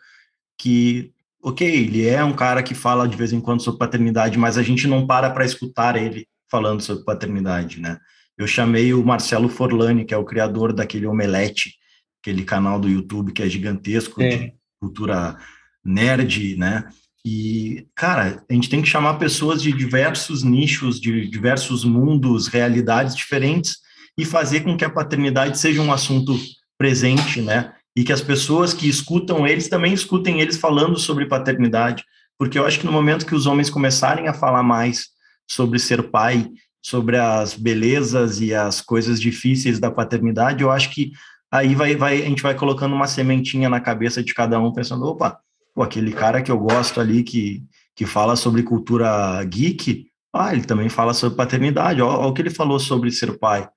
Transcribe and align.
que, 0.57 1.11
ok, 1.41 1.67
ele 1.67 2.07
é 2.07 2.23
um 2.23 2.33
cara 2.33 2.61
que 2.61 2.75
fala 2.75 3.07
de 3.07 3.17
vez 3.17 3.33
em 3.33 3.41
quando 3.41 3.63
sobre 3.63 3.79
paternidade, 3.79 4.37
mas 4.37 4.57
a 4.57 4.63
gente 4.63 4.87
não 4.87 5.07
para 5.07 5.29
para 5.29 5.45
escutar 5.45 5.95
ele 5.95 6.27
falando 6.49 6.81
sobre 6.81 7.03
paternidade, 7.03 7.79
né? 7.79 7.97
eu 8.41 8.47
chamei 8.47 8.93
o 8.93 9.03
Marcelo 9.05 9.47
Forlani, 9.47 10.03
que 10.03 10.13
é 10.13 10.17
o 10.17 10.25
criador 10.25 10.73
daquele 10.73 11.05
Omelete, 11.05 11.75
aquele 12.21 12.43
canal 12.43 12.79
do 12.79 12.89
YouTube 12.89 13.31
que 13.31 13.43
é 13.43 13.47
gigantesco, 13.47 14.19
Sim. 14.19 14.29
de 14.29 14.53
cultura 14.79 15.37
nerd, 15.83 16.57
né? 16.57 16.89
E, 17.25 17.85
cara, 17.95 18.43
a 18.49 18.53
gente 18.53 18.69
tem 18.69 18.81
que 18.81 18.89
chamar 18.89 19.15
pessoas 19.15 19.61
de 19.61 19.71
diversos 19.71 20.43
nichos, 20.43 20.99
de 20.99 21.27
diversos 21.27 21.83
mundos, 21.83 22.47
realidades 22.47 23.15
diferentes 23.15 23.77
e 24.17 24.25
fazer 24.25 24.61
com 24.61 24.75
que 24.75 24.85
a 24.85 24.89
paternidade 24.89 25.57
seja 25.59 25.81
um 25.81 25.93
assunto 25.93 26.35
presente, 26.77 27.41
né? 27.41 27.73
E 27.95 28.03
que 28.03 28.11
as 28.11 28.21
pessoas 28.21 28.73
que 28.73 28.89
escutam 28.89 29.45
eles 29.45 29.69
também 29.69 29.93
escutem 29.93 30.41
eles 30.41 30.57
falando 30.57 30.97
sobre 30.97 31.27
paternidade, 31.27 32.03
porque 32.39 32.57
eu 32.57 32.65
acho 32.65 32.79
que 32.79 32.85
no 32.85 32.91
momento 32.91 33.25
que 33.25 33.35
os 33.35 33.45
homens 33.45 33.69
começarem 33.69 34.27
a 34.27 34.33
falar 34.33 34.63
mais 34.63 35.09
sobre 35.47 35.77
ser 35.77 36.09
pai 36.09 36.49
sobre 36.81 37.17
as 37.17 37.53
belezas 37.53 38.41
e 38.41 38.53
as 38.53 38.81
coisas 38.81 39.21
difíceis 39.21 39.79
da 39.79 39.91
paternidade, 39.91 40.63
eu 40.63 40.71
acho 40.71 40.89
que 40.89 41.11
aí 41.51 41.75
vai, 41.75 41.95
vai, 41.95 42.21
a 42.21 42.25
gente 42.25 42.41
vai 42.41 42.55
colocando 42.55 42.95
uma 42.95 43.07
sementinha 43.07 43.69
na 43.69 43.79
cabeça 43.79 44.23
de 44.23 44.33
cada 44.33 44.59
um, 44.59 44.73
pensando, 44.73 45.05
opa, 45.05 45.39
pô, 45.73 45.83
aquele 45.83 46.11
cara 46.11 46.41
que 46.41 46.51
eu 46.51 46.57
gosto 46.57 46.99
ali, 46.99 47.23
que, 47.23 47.63
que 47.95 48.05
fala 48.05 48.35
sobre 48.35 48.63
cultura 48.63 49.43
geek, 49.45 50.05
Ah, 50.33 50.53
ele 50.53 50.63
também 50.63 50.89
fala 50.89 51.13
sobre 51.13 51.37
paternidade. 51.37 52.01
Olha 52.01 52.27
o 52.27 52.33
que 52.33 52.41
ele 52.41 52.49
falou 52.49 52.79
sobre 52.79 53.11
ser 53.11 53.37
pai. 53.37 53.67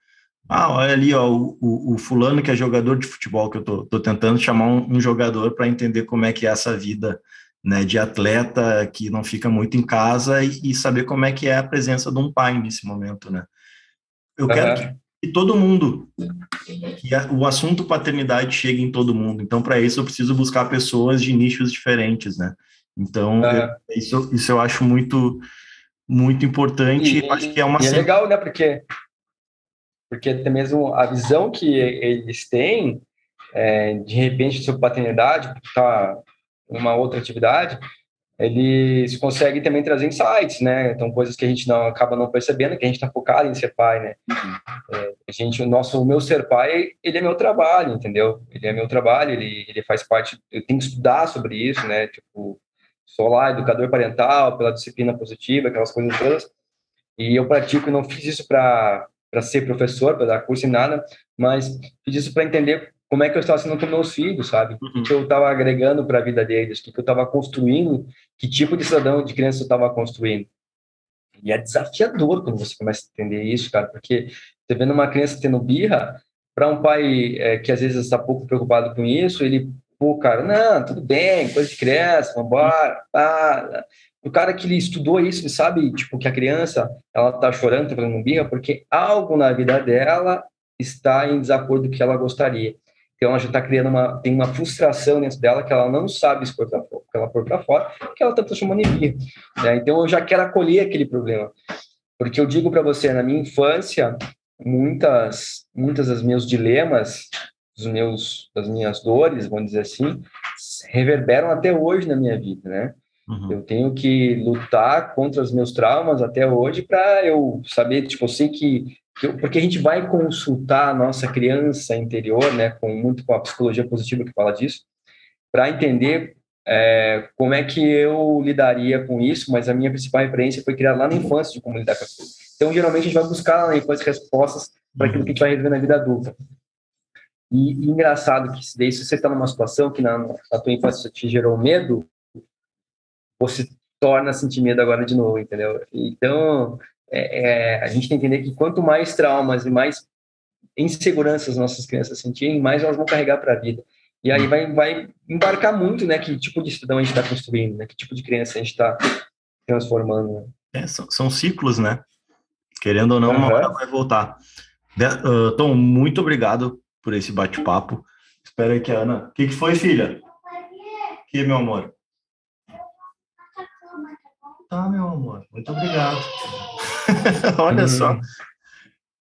Ah, 0.48 0.70
olha 0.70 0.92
ali, 0.92 1.14
ó, 1.14 1.28
o, 1.30 1.56
o, 1.60 1.94
o, 1.94 1.98
fulano 1.98 2.42
que 2.42 2.50
é 2.50 2.56
jogador 2.56 2.98
de 2.98 3.06
futebol, 3.06 3.48
que 3.48 3.58
eu 3.58 3.64
tô, 3.64 3.84
tô 3.86 3.98
tentando 3.98 4.38
chamar 4.38 4.66
um, 4.66 4.96
um 4.96 5.00
jogador 5.00 5.54
para 5.54 5.66
entender 5.66 6.04
como 6.04 6.26
é 6.26 6.32
que 6.32 6.46
é 6.46 6.50
essa 6.50 6.76
vida 6.76 7.18
né, 7.64 7.82
de 7.82 7.98
atleta 7.98 8.86
que 8.86 9.08
não 9.08 9.24
fica 9.24 9.48
muito 9.48 9.76
em 9.76 9.82
casa 9.82 10.44
e, 10.44 10.60
e, 10.62 10.74
saber 10.74 11.04
como 11.04 11.24
é 11.24 11.32
que 11.32 11.48
é 11.48 11.56
a 11.56 11.62
presença 11.62 12.12
de 12.12 12.18
um 12.18 12.30
pai 12.30 12.60
nesse 12.60 12.86
momento, 12.86 13.32
né? 13.32 13.46
Eu 14.36 14.46
uhum. 14.46 14.52
quero 14.52 14.74
que, 14.74 14.96
que, 15.24 15.32
todo 15.32 15.56
mundo, 15.56 16.08
que 16.98 17.14
a, 17.14 17.30
o 17.32 17.46
assunto 17.46 17.84
paternidade 17.84 18.54
chegue 18.54 18.82
em 18.82 18.92
todo 18.92 19.14
mundo. 19.14 19.42
Então, 19.42 19.62
para 19.62 19.80
isso, 19.80 20.00
eu 20.00 20.04
preciso 20.04 20.34
buscar 20.34 20.68
pessoas 20.68 21.22
de 21.22 21.32
nichos 21.32 21.72
diferentes, 21.72 22.36
né? 22.36 22.54
Então, 22.96 23.42
eu, 23.44 23.68
isso, 23.96 24.30
isso 24.32 24.52
eu 24.52 24.60
acho 24.60 24.84
muito, 24.84 25.40
muito 26.08 26.44
importante. 26.44 27.18
E, 27.18 27.30
acho 27.30 27.52
que 27.52 27.60
é 27.60 27.64
uma. 27.64 27.82
E 27.82 27.86
é 27.86 27.90
legal, 27.90 28.28
né? 28.28 28.36
Porque 28.36 28.82
porque 30.08 30.30
até 30.30 30.48
mesmo 30.48 30.94
a 30.94 31.06
visão 31.06 31.50
que 31.50 31.74
eles 31.74 32.48
têm, 32.48 33.02
é, 33.52 33.94
de 33.94 34.14
repente, 34.14 34.62
sobre 34.62 34.80
paternidade, 34.80 35.52
tá 35.74 36.16
uma 36.68 36.94
outra 36.94 37.18
atividade, 37.18 37.78
eles 38.38 39.16
conseguem 39.16 39.62
também 39.62 39.82
trazer 39.82 40.06
insights, 40.06 40.60
né? 40.60 40.90
Então, 40.90 41.12
coisas 41.12 41.36
que 41.36 41.44
a 41.44 41.48
gente 41.48 41.68
não 41.68 41.86
acaba 41.86 42.16
não 42.16 42.30
percebendo, 42.30 42.76
que 42.76 42.84
a 42.84 42.88
gente 42.88 42.96
está 42.96 43.08
focado 43.10 43.48
em 43.48 43.54
ser 43.54 43.74
pai, 43.74 44.00
né? 44.00 44.14
Uhum. 44.28 44.56
É, 44.92 45.14
a 45.28 45.32
gente, 45.32 45.62
o 45.62 45.66
nosso, 45.66 46.02
o 46.02 46.04
meu 46.04 46.20
ser 46.20 46.48
pai, 46.48 46.90
ele 47.02 47.18
é 47.18 47.20
meu 47.20 47.36
trabalho, 47.36 47.94
entendeu? 47.94 48.42
Ele 48.50 48.66
é 48.66 48.72
meu 48.72 48.88
trabalho, 48.88 49.32
ele, 49.32 49.64
ele 49.68 49.82
faz 49.84 50.02
parte, 50.02 50.38
eu 50.50 50.64
tenho 50.66 50.80
que 50.80 50.86
estudar 50.86 51.28
sobre 51.28 51.56
isso, 51.56 51.86
né? 51.86 52.08
Tipo, 52.08 52.60
sou 53.06 53.28
lá 53.28 53.50
educador 53.50 53.88
parental, 53.88 54.58
pela 54.58 54.72
disciplina 54.72 55.16
positiva, 55.16 55.68
aquelas 55.68 55.92
coisas 55.92 56.18
todas, 56.18 56.50
e 57.16 57.36
eu 57.36 57.46
pratico, 57.46 57.90
não 57.90 58.02
fiz 58.02 58.24
isso 58.24 58.48
para 58.48 59.06
para 59.30 59.42
ser 59.42 59.66
professor, 59.66 60.16
para 60.16 60.26
dar 60.26 60.42
curso 60.42 60.64
em 60.64 60.70
nada, 60.70 61.04
mas 61.36 61.66
fiz 62.04 62.14
isso 62.14 62.32
para 62.32 62.44
entender 62.44 62.93
como 63.10 63.22
é 63.22 63.30
que 63.30 63.36
eu 63.36 63.40
estava 63.40 63.58
sendo 63.58 63.78
com 63.78 63.86
meus 63.86 64.14
filhos, 64.14 64.48
sabe? 64.48 64.76
Uhum. 64.80 65.00
O 65.00 65.02
que 65.02 65.12
eu 65.12 65.22
estava 65.22 65.48
agregando 65.48 66.04
para 66.06 66.18
a 66.18 66.22
vida 66.22 66.44
deles, 66.44 66.80
o 66.80 66.82
que 66.82 66.98
eu 66.98 67.02
estava 67.02 67.26
construindo, 67.26 68.06
que 68.38 68.48
tipo 68.48 68.76
de 68.76 68.84
cidadão, 68.84 69.24
de 69.24 69.34
criança 69.34 69.60
eu 69.60 69.64
estava 69.64 69.88
construindo. 69.90 70.46
E 71.42 71.52
é 71.52 71.58
desafiador 71.58 72.42
quando 72.42 72.58
você 72.58 72.74
começa 72.76 73.02
a 73.06 73.10
entender 73.12 73.42
isso, 73.42 73.70
cara, 73.70 73.86
porque 73.86 74.28
você 74.28 74.76
vendo 74.76 74.92
uma 74.92 75.08
criança 75.08 75.40
tendo 75.40 75.58
birra, 75.58 76.20
para 76.54 76.68
um 76.68 76.80
pai 76.80 77.36
é, 77.38 77.58
que 77.58 77.72
às 77.72 77.80
vezes 77.80 77.96
está 77.96 78.16
pouco 78.16 78.46
preocupado 78.46 78.94
com 78.94 79.04
isso, 79.04 79.44
ele, 79.44 79.70
pô, 79.98 80.18
cara, 80.18 80.42
não, 80.42 80.84
tudo 80.84 81.00
bem, 81.00 81.52
coisa 81.52 81.68
de 81.68 81.76
criança, 81.76 82.32
vambora, 82.34 83.02
pá 83.12 83.84
o 84.24 84.30
cara 84.30 84.54
que 84.54 84.66
ele 84.66 84.76
estudou 84.76 85.20
isso, 85.20 85.42
ele 85.42 85.50
sabe, 85.50 85.92
tipo, 85.92 86.18
que 86.18 86.26
a 86.26 86.32
criança, 86.32 86.90
ela 87.12 87.30
tá 87.32 87.52
chorando, 87.52 87.90
tá 87.90 87.94
fazendo 87.94 88.22
birra, 88.22 88.48
porque 88.48 88.86
algo 88.90 89.36
na 89.36 89.52
vida 89.52 89.78
dela 89.78 90.42
está 90.80 91.28
em 91.28 91.40
desacordo 91.40 91.88
com 91.88 91.94
o 91.94 91.96
que 91.96 92.02
ela 92.02 92.16
gostaria. 92.16 92.74
Então, 93.24 93.30
ela 93.30 93.38
já 93.38 93.46
está 93.46 93.62
criando 93.62 93.88
uma, 93.88 94.20
tem 94.20 94.34
uma 94.34 94.52
frustração 94.52 95.18
dentro 95.18 95.40
dela 95.40 95.62
que 95.62 95.72
ela 95.72 95.90
não 95.90 96.06
sabe 96.06 96.44
expor 96.44 96.68
para 96.68 96.82
fora, 96.82 97.02
que 97.10 97.16
ela 97.16 97.26
pôr 97.26 97.42
para 97.42 97.62
fora, 97.62 97.90
que 98.14 98.22
ela 98.22 98.32
está 98.32 98.42
transformando 98.42 98.80
em 98.80 98.98
birra. 98.98 99.14
Né? 99.62 99.76
Então, 99.76 99.98
eu 100.00 100.06
já 100.06 100.20
quero 100.20 100.42
acolher 100.42 100.80
aquele 100.80 101.06
problema. 101.06 101.50
Porque 102.18 102.38
eu 102.38 102.44
digo 102.44 102.70
para 102.70 102.82
você, 102.82 103.14
na 103.14 103.22
minha 103.22 103.40
infância, 103.40 104.14
muitas, 104.60 105.64
muitas 105.74 106.08
das 106.08 106.20
meus 106.20 106.46
dilemas, 106.46 107.30
dos 107.74 107.86
meus, 107.86 108.50
das 108.54 108.68
minhas 108.68 109.02
dores, 109.02 109.46
vamos 109.46 109.68
dizer 109.68 109.80
assim, 109.80 110.20
reverberam 110.90 111.50
até 111.50 111.72
hoje 111.72 112.06
na 112.06 112.16
minha 112.16 112.38
vida, 112.38 112.68
né? 112.68 112.94
Uhum. 113.26 113.52
Eu 113.52 113.62
tenho 113.62 113.94
que 113.94 114.34
lutar 114.34 115.14
contra 115.14 115.40
os 115.40 115.50
meus 115.50 115.72
traumas 115.72 116.20
até 116.20 116.46
hoje 116.46 116.82
para 116.82 117.24
eu 117.24 117.62
saber, 117.64 118.02
tipo, 118.02 118.24
eu 118.24 118.28
sei 118.28 118.50
que, 118.50 118.98
porque 119.40 119.58
a 119.58 119.60
gente 119.60 119.78
vai 119.78 120.08
consultar 120.08 120.88
a 120.88 120.94
nossa 120.94 121.30
criança 121.30 121.96
interior, 121.96 122.52
né, 122.52 122.70
com 122.70 122.94
muito 122.94 123.24
com 123.24 123.34
a 123.34 123.40
psicologia 123.40 123.86
positiva 123.86 124.24
que 124.24 124.32
fala 124.32 124.52
disso, 124.52 124.82
para 125.52 125.70
entender 125.70 126.36
é, 126.66 127.28
como 127.36 127.54
é 127.54 127.62
que 127.62 127.80
eu 127.80 128.40
lidaria 128.42 129.04
com 129.06 129.20
isso, 129.20 129.52
mas 129.52 129.68
a 129.68 129.74
minha 129.74 129.90
principal 129.90 130.22
referência 130.22 130.62
foi 130.62 130.74
criar 130.74 130.96
lá 130.96 131.06
na 131.06 131.14
infância 131.14 131.52
de 131.52 131.60
como 131.60 131.78
lidar 131.78 131.94
com 131.96 132.04
aquilo. 132.04 132.28
Então, 132.56 132.72
geralmente, 132.72 133.02
a 133.02 133.04
gente 133.04 133.14
vai 133.14 133.24
buscar 133.24 133.68
na 133.68 133.76
infância 133.76 134.04
respostas 134.06 134.72
para 134.96 135.06
aquilo 135.06 135.24
que 135.24 135.30
a 135.30 135.32
gente 135.32 135.40
vai 135.40 135.50
resolver 135.50 135.70
na 135.70 135.78
vida 135.78 135.96
adulta. 135.96 136.34
E, 137.52 137.72
e 137.72 137.90
engraçado 137.90 138.52
que 138.52 138.64
se 138.64 139.04
você 139.04 139.14
está 139.14 139.28
numa 139.28 139.46
situação 139.46 139.92
que 139.92 140.02
na, 140.02 140.18
na 140.18 140.58
tua 140.58 140.72
infância 140.72 141.10
te 141.10 141.28
gerou 141.28 141.58
medo, 141.58 142.04
você 143.38 143.68
torna 144.00 144.30
a 144.30 144.32
sentir 144.32 144.60
medo 144.60 144.80
agora 144.80 145.04
de 145.04 145.14
novo, 145.14 145.38
entendeu? 145.38 145.84
Então, 145.92 146.78
é, 147.10 147.40
é, 147.40 147.84
a 147.84 147.88
gente 147.88 148.08
tem 148.08 148.18
que 148.18 148.26
entender 148.26 148.42
que 148.42 148.54
quanto 148.54 148.82
mais 148.82 149.14
traumas 149.14 149.66
e 149.66 149.70
mais 149.70 150.06
inseguranças 150.76 151.56
nossas 151.56 151.86
crianças 151.86 152.18
sentirem, 152.18 152.60
mais 152.60 152.82
elas 152.82 152.96
vão 152.96 153.06
carregar 153.06 153.38
para 153.38 153.52
a 153.52 153.60
vida. 153.60 153.82
E 154.22 154.32
aí 154.32 154.46
vai, 154.46 154.72
vai 154.72 155.08
embarcar 155.28 155.76
muito, 155.76 156.06
né? 156.06 156.18
Que 156.18 156.36
tipo 156.38 156.62
de 156.62 156.70
cidadão 156.70 156.98
a 156.98 157.02
gente 157.02 157.16
está 157.16 157.28
construindo, 157.28 157.76
né? 157.76 157.86
Que 157.86 157.94
tipo 157.94 158.14
de 158.14 158.22
criança 158.22 158.58
a 158.58 158.62
gente 158.62 158.70
está 158.70 158.96
transformando. 159.66 160.32
Né? 160.32 160.46
É, 160.82 160.86
são, 160.86 161.10
são, 161.10 161.30
ciclos, 161.30 161.78
né? 161.78 162.02
Querendo 162.80 163.12
ou 163.12 163.20
não, 163.20 163.30
uhum. 163.30 163.36
uma 163.36 163.52
hora 163.52 163.68
vai 163.68 163.86
voltar. 163.86 164.38
Uh, 164.96 165.52
Tom, 165.56 165.74
muito 165.74 166.20
obrigado 166.20 166.80
por 167.02 167.12
esse 167.12 167.32
bate-papo. 167.32 168.04
Espera 168.42 168.72
aí 168.72 168.80
que 168.80 168.92
a 168.92 169.00
Ana... 169.00 169.28
O 169.28 169.32
que, 169.32 169.46
que 169.46 169.54
foi, 169.54 169.74
filha? 169.74 170.20
Que, 171.28 171.44
meu 171.44 171.56
amor? 171.56 171.94
Tá, 174.70 174.88
meu 174.88 175.08
amor. 175.08 175.46
Muito 175.52 175.70
obrigado. 175.70 176.18
Olha 177.58 177.82
uhum. 177.82 177.88
só. 177.88 178.20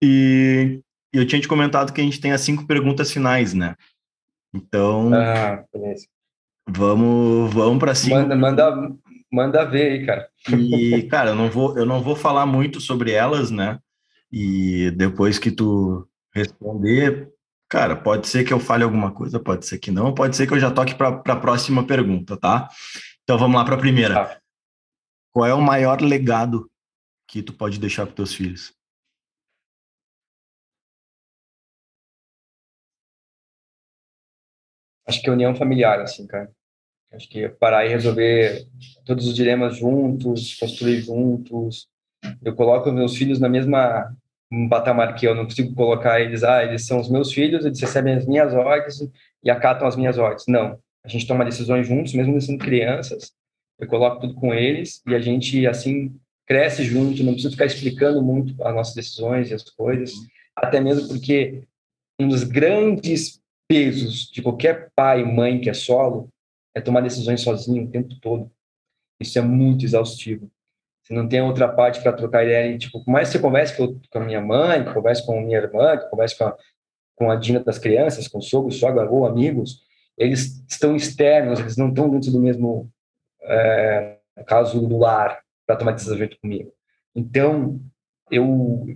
E 0.02 0.80
eu 1.12 1.26
tinha 1.26 1.40
te 1.40 1.48
comentado 1.48 1.92
que 1.92 2.00
a 2.00 2.04
gente 2.04 2.20
tem 2.20 2.32
as 2.32 2.40
cinco 2.40 2.66
perguntas 2.66 3.12
finais, 3.12 3.54
né? 3.54 3.76
Então. 4.54 5.12
Ah, 5.14 5.64
beleza. 5.72 6.06
Vamos, 6.68 7.52
vamos 7.52 7.78
para 7.78 7.94
cima. 7.94 8.20
Manda, 8.20 8.36
manda, 8.36 8.92
manda 9.30 9.64
ver 9.64 9.92
aí, 9.92 10.06
cara. 10.06 10.28
E, 10.48 11.02
cara, 11.10 11.30
eu 11.30 11.34
não 11.34 11.50
vou, 11.50 11.76
eu 11.76 11.84
não 11.84 12.00
vou 12.00 12.14
falar 12.14 12.46
muito 12.46 12.80
sobre 12.80 13.12
elas, 13.12 13.50
né? 13.50 13.78
E 14.30 14.90
depois 14.92 15.38
que 15.38 15.50
tu 15.50 16.08
responder, 16.34 17.28
cara, 17.68 17.96
pode 17.96 18.28
ser 18.28 18.44
que 18.44 18.52
eu 18.52 18.60
fale 18.60 18.84
alguma 18.84 19.12
coisa, 19.12 19.38
pode 19.38 19.66
ser 19.66 19.78
que 19.78 19.90
não, 19.90 20.14
pode 20.14 20.36
ser 20.36 20.46
que 20.46 20.54
eu 20.54 20.60
já 20.60 20.70
toque 20.70 20.94
para 20.94 21.08
a 21.08 21.36
próxima 21.36 21.84
pergunta, 21.84 22.36
tá? 22.36 22.68
Então 23.24 23.36
vamos 23.36 23.56
lá 23.56 23.64
para 23.64 23.74
a 23.74 23.78
primeira. 23.78 24.14
Tá. 24.14 24.38
Qual 25.32 25.46
é 25.46 25.54
o 25.54 25.60
maior 25.60 26.00
legado 26.00 26.70
que 27.32 27.42
tu 27.42 27.54
pode 27.54 27.80
deixar 27.80 28.04
para 28.04 28.14
teus 28.14 28.34
filhos? 28.34 28.74
Acho 35.06 35.22
que 35.22 35.30
a 35.30 35.32
união 35.32 35.54
familiar, 35.54 35.98
assim, 36.00 36.26
cara. 36.26 36.52
Acho 37.10 37.26
que 37.30 37.48
parar 37.48 37.86
e 37.86 37.88
resolver 37.88 38.66
todos 39.06 39.26
os 39.26 39.34
dilemas 39.34 39.78
juntos, 39.78 40.54
construir 40.56 41.00
juntos. 41.00 41.88
Eu 42.44 42.54
coloco 42.54 42.92
meus 42.92 43.16
filhos 43.16 43.40
na 43.40 43.48
mesma 43.48 44.14
um 44.52 44.68
patamar 44.68 45.14
que 45.14 45.26
eu 45.26 45.34
não 45.34 45.44
consigo 45.44 45.74
colocar 45.74 46.20
eles, 46.20 46.44
ah, 46.44 46.62
eles 46.62 46.86
são 46.86 47.00
os 47.00 47.08
meus 47.08 47.32
filhos, 47.32 47.64
eles 47.64 47.80
recebem 47.80 48.14
as 48.14 48.26
minhas 48.26 48.52
ordens 48.52 48.98
e 49.42 49.50
acatam 49.50 49.88
as 49.88 49.96
minhas 49.96 50.18
ordens. 50.18 50.44
Não. 50.46 50.78
A 51.02 51.08
gente 51.08 51.26
toma 51.26 51.46
decisões 51.46 51.88
juntos, 51.88 52.12
mesmo 52.12 52.38
sendo 52.38 52.62
crianças, 52.62 53.32
eu 53.78 53.88
coloco 53.88 54.20
tudo 54.20 54.34
com 54.34 54.52
eles 54.52 55.00
e 55.06 55.14
a 55.14 55.18
gente, 55.18 55.66
assim, 55.66 56.14
cresce 56.52 56.84
junto, 56.84 57.24
não 57.24 57.32
precisa 57.32 57.50
ficar 57.50 57.64
explicando 57.64 58.22
muito 58.22 58.62
as 58.62 58.74
nossas 58.74 58.94
decisões 58.94 59.50
e 59.50 59.54
as 59.54 59.62
coisas, 59.62 60.12
até 60.54 60.82
mesmo 60.82 61.08
porque 61.08 61.62
um 62.20 62.28
dos 62.28 62.44
grandes 62.44 63.40
pesos 63.66 64.30
de 64.30 64.42
qualquer 64.42 64.90
pai, 64.94 65.24
mãe 65.24 65.62
que 65.62 65.70
é 65.70 65.72
solo, 65.72 66.28
é 66.74 66.80
tomar 66.82 67.00
decisões 67.00 67.40
sozinho 67.40 67.84
o 67.84 67.90
tempo 67.90 68.14
todo. 68.20 68.50
Isso 69.18 69.38
é 69.38 69.42
muito 69.42 69.86
exaustivo. 69.86 70.50
Você 71.02 71.14
não 71.14 71.26
tem 71.26 71.40
outra 71.40 71.66
parte 71.68 72.02
para 72.02 72.12
trocar 72.12 72.44
ideia. 72.44 72.74
E, 72.74 72.78
tipo, 72.78 73.02
mais 73.10 73.28
você 73.28 73.38
converse 73.38 73.74
com, 73.74 74.18
a 74.18 74.20
minha 74.20 74.40
mãe, 74.42 74.84
que 74.84 74.92
converse 74.92 75.24
com 75.24 75.38
a 75.38 75.40
minha 75.40 75.56
irmã, 75.56 75.96
que 75.96 76.10
converse 76.10 76.36
com 76.36 76.44
a, 76.44 76.56
com 77.16 77.30
a 77.30 77.36
Dina 77.36 77.60
das 77.60 77.78
crianças, 77.78 78.28
com 78.28 78.40
o 78.40 78.42
sogro, 78.42 78.70
sogra 78.70 79.10
ou 79.10 79.26
amigos, 79.26 79.82
eles 80.18 80.62
estão 80.68 80.94
externos, 80.94 81.60
eles 81.60 81.78
não 81.78 81.88
estão 81.88 82.10
dentro 82.10 82.30
do 82.30 82.38
mesmo 82.38 82.90
é, 83.40 84.18
caso 84.46 84.86
do 84.86 84.98
lar, 84.98 85.41
para 85.66 85.76
tomar 85.76 85.92
decisão 85.92 86.16
junto 86.16 86.38
comigo. 86.40 86.72
Então, 87.14 87.80
eu 88.30 88.86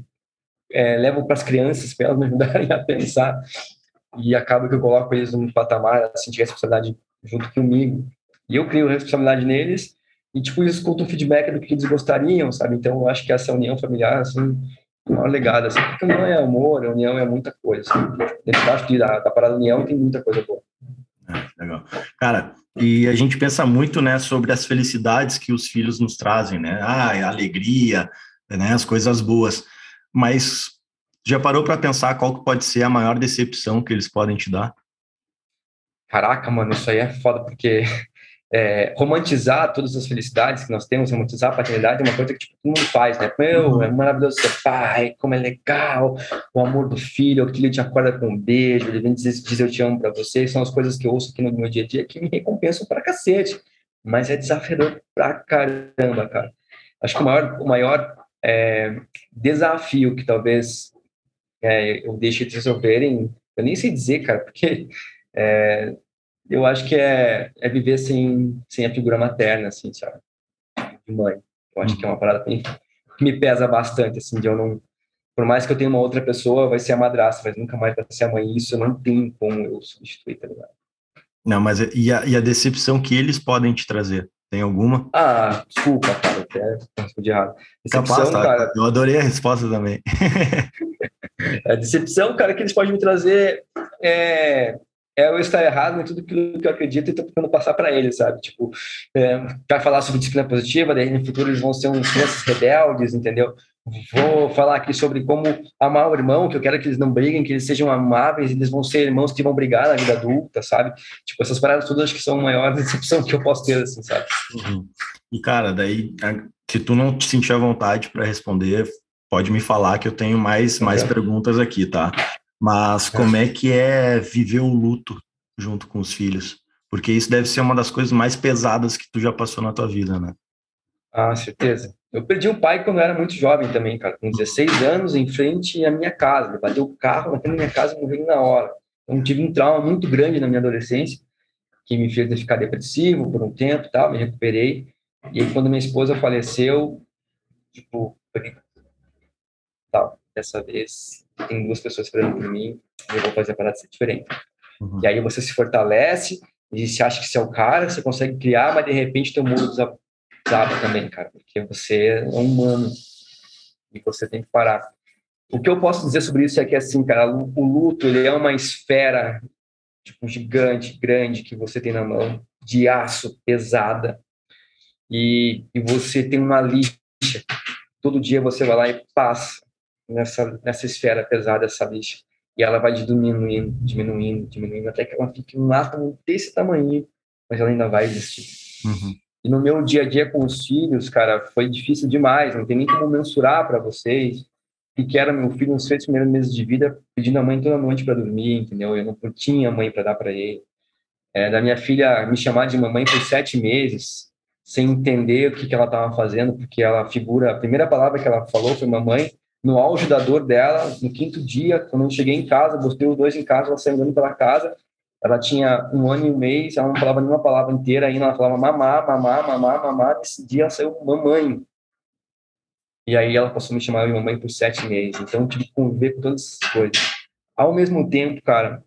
é, 0.70 0.96
levo 0.96 1.24
para 1.24 1.34
as 1.34 1.42
crianças, 1.42 1.94
para 1.94 2.06
elas 2.06 2.18
me 2.18 2.26
ajudarem 2.26 2.70
a 2.72 2.82
pensar, 2.82 3.40
e 4.18 4.34
acaba 4.34 4.68
que 4.68 4.74
eu 4.74 4.80
coloco 4.80 5.14
eles 5.14 5.32
num 5.32 5.50
patamar, 5.52 6.02
a 6.04 6.16
sentir 6.16 6.40
responsabilidade 6.40 6.96
junto 7.22 7.52
comigo. 7.52 8.06
E 8.48 8.56
eu 8.56 8.68
crio 8.68 8.88
responsabilidade 8.88 9.44
neles, 9.44 9.96
e, 10.34 10.42
tipo, 10.42 10.62
eles 10.62 10.76
escutam 10.76 11.08
feedback 11.08 11.50
do 11.50 11.60
que 11.60 11.72
eles 11.72 11.84
gostariam, 11.84 12.52
sabe? 12.52 12.76
Então, 12.76 13.00
eu 13.00 13.08
acho 13.08 13.24
que 13.24 13.32
essa 13.32 13.54
união 13.54 13.78
familiar, 13.78 14.20
assim, 14.20 14.54
é 15.08 15.12
uma 15.12 15.26
legada, 15.26 15.68
assim, 15.68 15.80
porque 15.80 16.04
união 16.04 16.26
é 16.26 16.36
amor, 16.36 16.84
a 16.84 16.90
união 16.90 17.18
é 17.18 17.24
muita 17.24 17.54
coisa. 17.62 17.90
Assim. 17.90 18.06
Debaixo 18.44 18.98
da, 18.98 19.20
da 19.20 19.30
parada 19.30 19.56
união 19.56 19.86
tem 19.86 19.96
muita 19.96 20.22
coisa 20.22 20.44
boa. 20.46 20.60
É, 21.28 21.62
legal. 21.62 21.84
Cara, 22.18 22.54
e 22.78 23.08
a 23.08 23.14
gente 23.14 23.38
pensa 23.38 23.64
muito, 23.64 24.02
né, 24.02 24.18
sobre 24.18 24.52
as 24.52 24.66
felicidades 24.66 25.38
que 25.38 25.52
os 25.52 25.68
filhos 25.68 25.98
nos 25.98 26.16
trazem, 26.16 26.58
né? 26.58 26.78
Ah, 26.82 27.10
a 27.10 27.28
alegria, 27.28 28.10
né, 28.50 28.72
as 28.72 28.84
coisas 28.84 29.20
boas. 29.20 29.64
Mas 30.12 30.72
já 31.26 31.40
parou 31.40 31.64
para 31.64 31.78
pensar 31.78 32.14
qual 32.16 32.38
que 32.38 32.44
pode 32.44 32.64
ser 32.64 32.82
a 32.82 32.88
maior 32.88 33.18
decepção 33.18 33.82
que 33.82 33.92
eles 33.92 34.08
podem 34.08 34.36
te 34.36 34.50
dar? 34.50 34.74
Caraca, 36.08 36.50
mano, 36.50 36.72
isso 36.72 36.88
aí 36.88 36.98
é 36.98 37.12
foda, 37.12 37.44
porque 37.44 37.82
é, 38.52 38.94
romantizar 38.96 39.72
todas 39.72 39.96
as 39.96 40.06
felicidades 40.06 40.64
que 40.64 40.72
nós 40.72 40.86
temos, 40.86 41.10
romantizar 41.10 41.52
a 41.52 41.56
paternidade 41.56 42.02
é 42.02 42.08
uma 42.08 42.16
coisa 42.16 42.32
que 42.32 42.38
tipo, 42.38 42.54
todo 42.62 42.76
mundo 42.76 42.90
faz, 42.90 43.18
né? 43.18 43.30
Meu, 43.38 43.70
uhum. 43.70 43.82
é 43.82 43.90
maravilhoso 43.90 44.40
ser 44.40 44.62
pai, 44.62 45.14
como 45.18 45.34
é 45.34 45.38
legal, 45.38 46.16
o 46.54 46.60
amor 46.60 46.88
do 46.88 46.96
filho, 46.96 47.44
aquele 47.44 47.70
te 47.70 47.80
acorda 47.80 48.16
com 48.16 48.28
um 48.28 48.38
beijo, 48.38 48.88
ele 48.88 49.00
vem 49.00 49.14
dizer, 49.14 49.32
dizer 49.32 49.64
eu 49.64 49.70
te 49.70 49.82
amo 49.82 50.00
para 50.00 50.12
você, 50.12 50.46
são 50.46 50.62
as 50.62 50.70
coisas 50.70 50.96
que 50.96 51.06
eu 51.06 51.12
ouço 51.12 51.32
aqui 51.32 51.42
no 51.42 51.52
meu 51.52 51.68
dia 51.68 51.82
a 51.82 51.86
dia 51.86 52.04
que 52.04 52.20
me 52.20 52.28
recompensam 52.28 52.86
pra 52.86 53.02
cacete, 53.02 53.60
mas 54.04 54.30
é 54.30 54.36
desafiador 54.36 55.02
pra 55.14 55.34
caramba, 55.34 56.28
cara. 56.28 56.52
Acho 57.02 57.16
que 57.16 57.22
o 57.22 57.24
maior, 57.24 57.60
o 57.60 57.66
maior 57.66 58.16
é, 58.44 59.00
desafio 59.32 60.14
que 60.14 60.24
talvez 60.24 60.92
é, 61.60 62.06
eu 62.06 62.16
deixe 62.16 62.44
de 62.44 62.54
resolverem, 62.54 63.34
eu 63.56 63.64
nem 63.64 63.74
sei 63.74 63.90
dizer, 63.90 64.20
cara, 64.20 64.38
porque 64.38 64.88
é, 65.34 65.96
eu 66.48 66.64
acho 66.64 66.88
que 66.88 66.94
é, 66.94 67.50
é 67.60 67.68
viver 67.68 67.98
sem, 67.98 68.60
sem 68.68 68.86
a 68.86 68.94
figura 68.94 69.18
materna, 69.18 69.68
assim, 69.68 69.92
sabe? 69.92 70.18
De 71.06 71.14
mãe. 71.14 71.36
Eu 71.74 71.82
acho 71.82 71.96
que 71.96 72.04
é 72.04 72.08
uma 72.08 72.18
parada 72.18 72.44
que 72.44 72.62
me 73.20 73.38
pesa 73.38 73.66
bastante, 73.66 74.18
assim, 74.18 74.40
de 74.40 74.46
eu 74.46 74.56
não... 74.56 74.80
Por 75.34 75.44
mais 75.44 75.66
que 75.66 75.72
eu 75.72 75.76
tenha 75.76 75.90
uma 75.90 75.98
outra 75.98 76.22
pessoa, 76.22 76.68
vai 76.68 76.78
ser 76.78 76.92
a 76.92 76.96
madrasta, 76.96 77.42
mas 77.44 77.56
nunca 77.58 77.76
mais 77.76 77.94
vai 77.94 78.06
ser 78.08 78.24
a 78.24 78.32
mãe. 78.32 78.56
Isso 78.56 78.74
eu 78.74 78.78
não 78.78 78.94
tenho 78.94 79.34
como 79.38 79.60
eu 79.60 79.82
substituir, 79.82 80.36
tá 80.36 80.46
ligado? 80.46 80.70
Não, 81.44 81.60
mas 81.60 81.78
e 81.78 82.10
a, 82.10 82.24
e 82.24 82.34
a 82.34 82.40
decepção 82.40 83.00
que 83.00 83.14
eles 83.14 83.38
podem 83.38 83.74
te 83.74 83.86
trazer? 83.86 84.30
Tem 84.50 84.62
alguma? 84.62 85.08
Ah, 85.12 85.64
desculpa, 85.68 86.14
cara, 86.14 86.40
até 86.40 87.02
respondi 87.02 87.30
errado. 87.30 87.54
Decepção, 87.84 88.16
Capaz, 88.16 88.30
tá? 88.30 88.42
cara. 88.42 88.72
Eu 88.74 88.84
adorei 88.84 89.18
a 89.18 89.22
resposta 89.22 89.68
também. 89.68 90.00
a 91.66 91.74
decepção, 91.76 92.34
cara, 92.36 92.54
que 92.54 92.62
eles 92.62 92.72
podem 92.72 92.92
me 92.92 92.98
trazer 92.98 93.64
é, 94.02 94.78
é 95.16 95.28
eu 95.28 95.38
estar 95.38 95.64
errado 95.64 96.00
em 96.00 96.04
tudo 96.04 96.20
aquilo 96.20 96.58
que 96.58 96.66
eu 96.66 96.70
acredito 96.70 97.08
e 97.08 97.10
estou 97.10 97.24
tentando 97.24 97.48
passar 97.48 97.72
para 97.74 97.90
eles, 97.90 98.16
sabe? 98.16 98.40
Tipo, 98.40 98.70
é, 99.16 99.38
vai 99.68 99.80
falar 99.80 100.02
sobre 100.02 100.18
disciplina 100.18 100.46
positiva, 100.46 100.94
daí 100.94 101.10
no 101.10 101.24
futuro 101.24 101.48
eles 101.48 101.60
vão 101.60 101.72
ser 101.72 101.88
uns 101.88 102.10
crianças 102.10 102.42
rebeldes, 102.42 103.14
entendeu? 103.14 103.54
Vou 104.12 104.50
falar 104.50 104.76
aqui 104.76 104.92
sobre 104.92 105.22
como 105.24 105.44
amar 105.80 106.10
o 106.10 106.14
irmão, 106.14 106.48
que 106.48 106.56
eu 106.56 106.60
quero 106.60 106.78
que 106.80 106.88
eles 106.88 106.98
não 106.98 107.10
briguem, 107.10 107.44
que 107.44 107.52
eles 107.52 107.64
sejam 107.64 107.90
amáveis, 107.90 108.50
eles 108.50 108.68
vão 108.68 108.82
ser 108.82 109.06
irmãos 109.06 109.32
que 109.32 109.44
vão 109.44 109.54
brigar 109.54 109.88
na 109.88 109.94
vida 109.94 110.12
adulta, 110.12 110.60
sabe? 110.60 110.92
Tipo, 111.24 111.42
essas 111.42 111.60
paradas 111.60 111.86
todas 111.86 112.04
acho 112.04 112.14
que 112.14 112.22
são 112.22 112.40
a 112.40 112.42
maior 112.42 112.74
decepção 112.76 113.22
que 113.22 113.34
eu 113.34 113.42
posso 113.42 113.64
ter, 113.64 113.82
assim, 113.82 114.02
sabe? 114.02 114.26
Uhum. 114.54 114.86
E, 115.32 115.40
cara, 115.40 115.72
daí, 115.72 116.14
se 116.68 116.80
tu 116.80 116.96
não 116.96 117.16
te 117.16 117.26
sentir 117.26 117.52
à 117.52 117.58
vontade 117.58 118.10
para 118.10 118.24
responder, 118.24 118.88
pode 119.30 119.52
me 119.52 119.60
falar 119.60 119.98
que 119.98 120.08
eu 120.08 120.12
tenho 120.12 120.36
mais, 120.36 120.80
mais 120.80 121.04
perguntas 121.04 121.58
aqui, 121.58 121.86
tá? 121.86 122.10
Mas 122.60 123.10
como 123.10 123.36
é 123.36 123.48
que 123.48 123.70
é 123.70 124.18
viver 124.18 124.60
o 124.60 124.72
luto 124.72 125.20
junto 125.58 125.86
com 125.86 125.98
os 125.98 126.12
filhos? 126.12 126.58
Porque 126.90 127.12
isso 127.12 127.30
deve 127.30 127.46
ser 127.46 127.60
uma 127.60 127.74
das 127.74 127.90
coisas 127.90 128.12
mais 128.12 128.34
pesadas 128.34 128.96
que 128.96 129.10
tu 129.10 129.20
já 129.20 129.32
passou 129.32 129.62
na 129.62 129.72
tua 129.72 129.86
vida, 129.86 130.18
né? 130.18 130.34
Ah, 131.12 131.34
certeza. 131.34 131.94
Eu 132.12 132.24
perdi 132.24 132.48
um 132.48 132.58
pai 132.58 132.84
quando 132.84 132.98
eu 132.98 133.02
era 133.02 133.16
muito 133.16 133.34
jovem 133.34 133.70
também, 133.72 133.98
cara, 133.98 134.16
com 134.18 134.30
16 134.30 134.82
anos, 134.82 135.14
em 135.14 135.28
frente 135.28 135.84
à 135.84 135.90
minha 135.90 136.10
casa. 136.10 136.50
Ele 136.50 136.58
bateu 136.58 136.84
o 136.84 136.96
carro 136.96 137.40
na 137.44 137.52
minha 137.52 137.70
casa 137.70 137.94
e 137.94 138.00
morreu 138.00 138.26
na 138.26 138.40
hora. 138.40 138.72
Então, 139.04 139.22
tive 139.22 139.42
um 139.42 139.52
trauma 139.52 139.84
muito 139.84 140.08
grande 140.08 140.40
na 140.40 140.46
minha 140.46 140.60
adolescência, 140.60 141.18
que 141.84 141.96
me 141.96 142.12
fez 142.12 142.40
ficar 142.40 142.56
depressivo 142.56 143.30
por 143.30 143.42
um 143.42 143.52
tempo, 143.52 143.88
tal, 143.90 144.12
me 144.12 144.18
recuperei. 144.18 144.88
E 145.32 145.42
aí, 145.42 145.52
quando 145.52 145.68
minha 145.68 145.78
esposa 145.78 146.16
faleceu, 146.16 147.02
tipo, 147.72 148.16
tal, 149.90 150.18
dessa 150.34 150.62
vez 150.62 151.25
tem 151.48 151.66
duas 151.66 151.80
pessoas 151.80 152.06
esperando 152.06 152.36
por 152.36 152.48
mim, 152.50 152.80
eu 153.12 153.20
vou 153.20 153.32
fazer 153.32 153.52
a 153.52 153.56
parada 153.56 153.76
ser 153.76 153.88
diferente. 153.88 154.26
Uhum. 154.80 155.00
E 155.02 155.06
aí 155.06 155.20
você 155.20 155.40
se 155.40 155.52
fortalece, 155.52 156.40
e 156.72 156.86
se 156.86 157.02
acha 157.02 157.20
que 157.20 157.28
você 157.28 157.38
é 157.38 157.40
o 157.40 157.50
cara, 157.50 157.88
você 157.88 158.02
consegue 158.02 158.38
criar, 158.38 158.74
mas 158.74 158.84
de 158.84 158.92
repente 158.92 159.32
teu 159.32 159.44
mundo 159.44 159.68
desaba 159.68 160.80
também, 160.80 161.08
cara, 161.08 161.30
porque 161.30 161.60
você 161.62 162.06
é 162.06 162.24
um 162.24 162.42
humano 162.42 162.90
e 163.92 164.00
você 164.00 164.28
tem 164.28 164.42
que 164.42 164.48
parar. 164.50 164.86
O 165.50 165.60
que 165.60 165.70
eu 165.70 165.80
posso 165.80 166.04
dizer 166.04 166.20
sobre 166.22 166.44
isso 166.44 166.60
é 166.60 166.64
que, 166.64 166.74
assim, 166.74 167.04
cara, 167.04 167.30
o 167.30 167.64
luto, 167.64 168.06
ele 168.06 168.26
é 168.26 168.32
uma 168.32 168.52
esfera, 168.52 169.40
tipo, 170.04 170.26
gigante, 170.26 170.98
grande, 170.98 171.44
que 171.44 171.54
você 171.54 171.80
tem 171.80 171.92
na 171.92 172.02
mão, 172.02 172.44
de 172.64 172.88
aço, 172.88 173.40
pesada, 173.44 174.20
e, 175.08 175.64
e 175.72 175.80
você 175.80 176.28
tem 176.28 176.40
uma 176.40 176.60
lixa. 176.60 176.96
Todo 178.02 178.20
dia 178.20 178.40
você 178.40 178.64
vai 178.64 178.76
lá 178.76 178.88
e 178.88 179.04
passa 179.14 179.65
nessa, 180.08 180.60
nessa 180.64 180.86
esfera 180.86 181.24
pesada, 181.24 181.64
essa 181.64 181.84
lixa. 181.84 182.18
E 182.56 182.62
ela 182.62 182.78
vai 182.78 182.92
diminuindo, 182.92 183.76
diminuindo, 183.82 184.46
diminuindo, 184.46 184.88
até 184.88 185.04
que 185.04 185.14
ela 185.14 185.32
fique 185.32 185.58
um 185.58 185.72
átomo 185.72 186.18
desse 186.26 186.54
tamanho, 186.54 187.06
mas 187.50 187.60
ela 187.60 187.68
ainda 187.68 187.88
vai 187.88 188.04
existir. 188.04 188.86
Uhum. 188.86 189.14
E 189.44 189.48
no 189.48 189.60
meu 189.60 189.82
dia 189.82 190.02
a 190.02 190.08
dia 190.08 190.28
com 190.28 190.44
os 190.44 190.66
filhos, 190.66 191.08
cara, 191.08 191.44
foi 191.54 191.68
difícil 191.68 192.08
demais, 192.08 192.54
não 192.54 192.66
tem 192.66 192.76
nem 192.76 192.86
como 192.86 193.08
mensurar 193.08 193.66
para 193.66 193.78
vocês 193.78 194.46
o 194.98 195.06
que 195.06 195.18
era 195.18 195.32
meu 195.32 195.50
filho 195.50 195.72
nos 195.72 195.86
seis 195.86 196.04
primeiros 196.04 196.30
meses 196.32 196.54
de 196.54 196.64
vida, 196.64 196.98
pedindo 197.14 197.38
a 197.38 197.42
mãe 197.42 197.60
toda 197.60 197.76
noite 197.76 198.04
para 198.04 198.14
dormir, 198.14 198.62
entendeu? 198.62 198.96
Eu 198.96 199.04
não 199.04 199.32
tinha 199.32 199.70
mãe 199.70 199.90
para 199.90 200.02
dar 200.02 200.14
para 200.14 200.32
ele. 200.32 200.62
É, 201.34 201.50
da 201.50 201.60
minha 201.60 201.76
filha 201.76 202.24
me 202.26 202.36
chamar 202.36 202.66
de 202.66 202.78
mamãe 202.78 203.04
por 203.04 203.20
sete 203.20 203.60
meses, 203.60 204.30
sem 204.64 204.90
entender 204.90 205.52
o 205.52 205.54
que, 205.54 205.66
que 205.66 205.74
ela 205.74 205.84
estava 205.84 206.16
fazendo, 206.16 206.54
porque 206.54 206.82
ela 206.82 207.08
figura, 207.10 207.52
a 207.52 207.58
primeira 207.58 207.86
palavra 207.86 208.20
que 208.20 208.26
ela 208.26 208.46
falou 208.46 208.74
foi 208.74 208.88
mamãe, 208.88 209.30
no 209.66 209.80
auge 209.80 210.06
da 210.06 210.20
dor 210.20 210.46
dela, 210.46 210.96
no 211.02 211.12
quinto 211.12 211.42
dia, 211.42 211.80
quando 211.80 212.04
eu 212.04 212.10
cheguei 212.10 212.36
em 212.36 212.46
casa, 212.46 212.76
botei 212.76 213.08
os 213.08 213.16
dois 213.16 213.34
em 213.34 213.44
casa, 213.44 213.70
ela 213.70 213.76
saiu 213.76 213.96
andando 213.96 214.14
pela 214.14 214.32
casa, 214.32 214.76
ela 215.20 215.40
tinha 215.40 215.90
um 215.92 216.08
ano 216.08 216.24
e 216.24 216.30
um 216.30 216.38
mês, 216.38 216.76
ela 216.76 216.86
não 216.86 216.94
falava 216.94 217.20
nenhuma 217.20 217.42
palavra 217.42 217.74
inteira 217.74 218.06
ainda, 218.06 218.26
ela 218.26 218.36
falava 218.36 218.56
mamá, 218.56 219.02
mamá, 219.04 219.42
mamá, 219.42 219.78
mamá, 219.82 220.18
nesse 220.18 220.46
dia 220.46 220.62
ela 220.62 220.70
saiu 220.70 220.96
mamãe. 221.04 221.60
E 223.08 223.16
aí 223.16 223.36
ela 223.36 223.50
passou 223.50 223.74
a 223.74 223.76
me 223.76 223.80
chamar 223.80 224.06
de 224.06 224.12
mamãe 224.12 224.38
por 224.38 224.48
sete 224.48 224.86
meses, 224.86 225.20
então 225.20 225.40
eu 225.40 225.48
tive 225.48 225.64
que 225.64 225.72
conviver 225.72 226.14
com 226.14 226.20
todas 226.20 226.42
essas 226.42 226.72
coisas. 226.72 226.96
Ao 227.56 227.74
mesmo 227.74 228.08
tempo, 228.08 228.40
cara, 228.42 228.84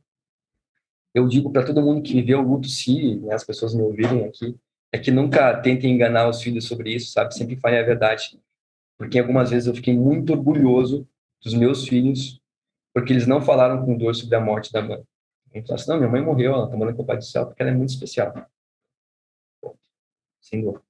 eu 1.13 1.27
digo 1.27 1.51
para 1.51 1.65
todo 1.65 1.82
mundo 1.82 2.01
que 2.01 2.13
viveu 2.13 2.39
o 2.39 2.49
luto, 2.49 2.69
se 2.69 3.17
né, 3.17 3.34
as 3.34 3.43
pessoas 3.43 3.73
me 3.73 3.82
ouvirem 3.82 4.23
aqui, 4.23 4.55
é 4.93 4.97
que 4.97 5.11
nunca 5.11 5.57
tentem 5.57 5.93
enganar 5.93 6.30
os 6.30 6.41
filhos 6.41 6.65
sobre 6.65 6.95
isso, 6.95 7.11
sabe? 7.11 7.36
Sempre 7.36 7.57
falem 7.57 7.80
a 7.80 7.84
verdade 7.84 8.39
porque 9.00 9.18
algumas 9.18 9.50
vezes 9.50 9.66
eu 9.66 9.74
fiquei 9.74 9.97
muito 9.97 10.34
orgulhoso 10.34 11.08
dos 11.41 11.54
meus 11.54 11.88
filhos, 11.88 12.41
porque 12.93 13.14
eles 13.14 13.26
não 13.26 13.41
falaram 13.41 13.86
com 13.86 13.97
dor 13.97 14.14
sobre 14.14 14.36
a 14.36 14.41
morte 14.41 14.74
da 14.74 14.82
mãe. 14.82 15.02
Então, 15.54 15.74
assim, 15.74 15.89
não, 15.89 15.97
minha 15.97 16.10
mãe 16.10 16.22
morreu, 16.22 16.54
ela 16.54 16.66
está 16.66 16.76
morando 16.76 16.97
com 16.97 17.04
o 17.04 17.06
pai 17.06 17.16
do 17.16 17.24
céu, 17.24 17.45
porque 17.45 17.62
ela 17.62 17.72
é 17.72 17.74
muito 17.74 17.91
especial. 17.91 18.34
Sem 20.41 20.62
dor. 20.62 20.84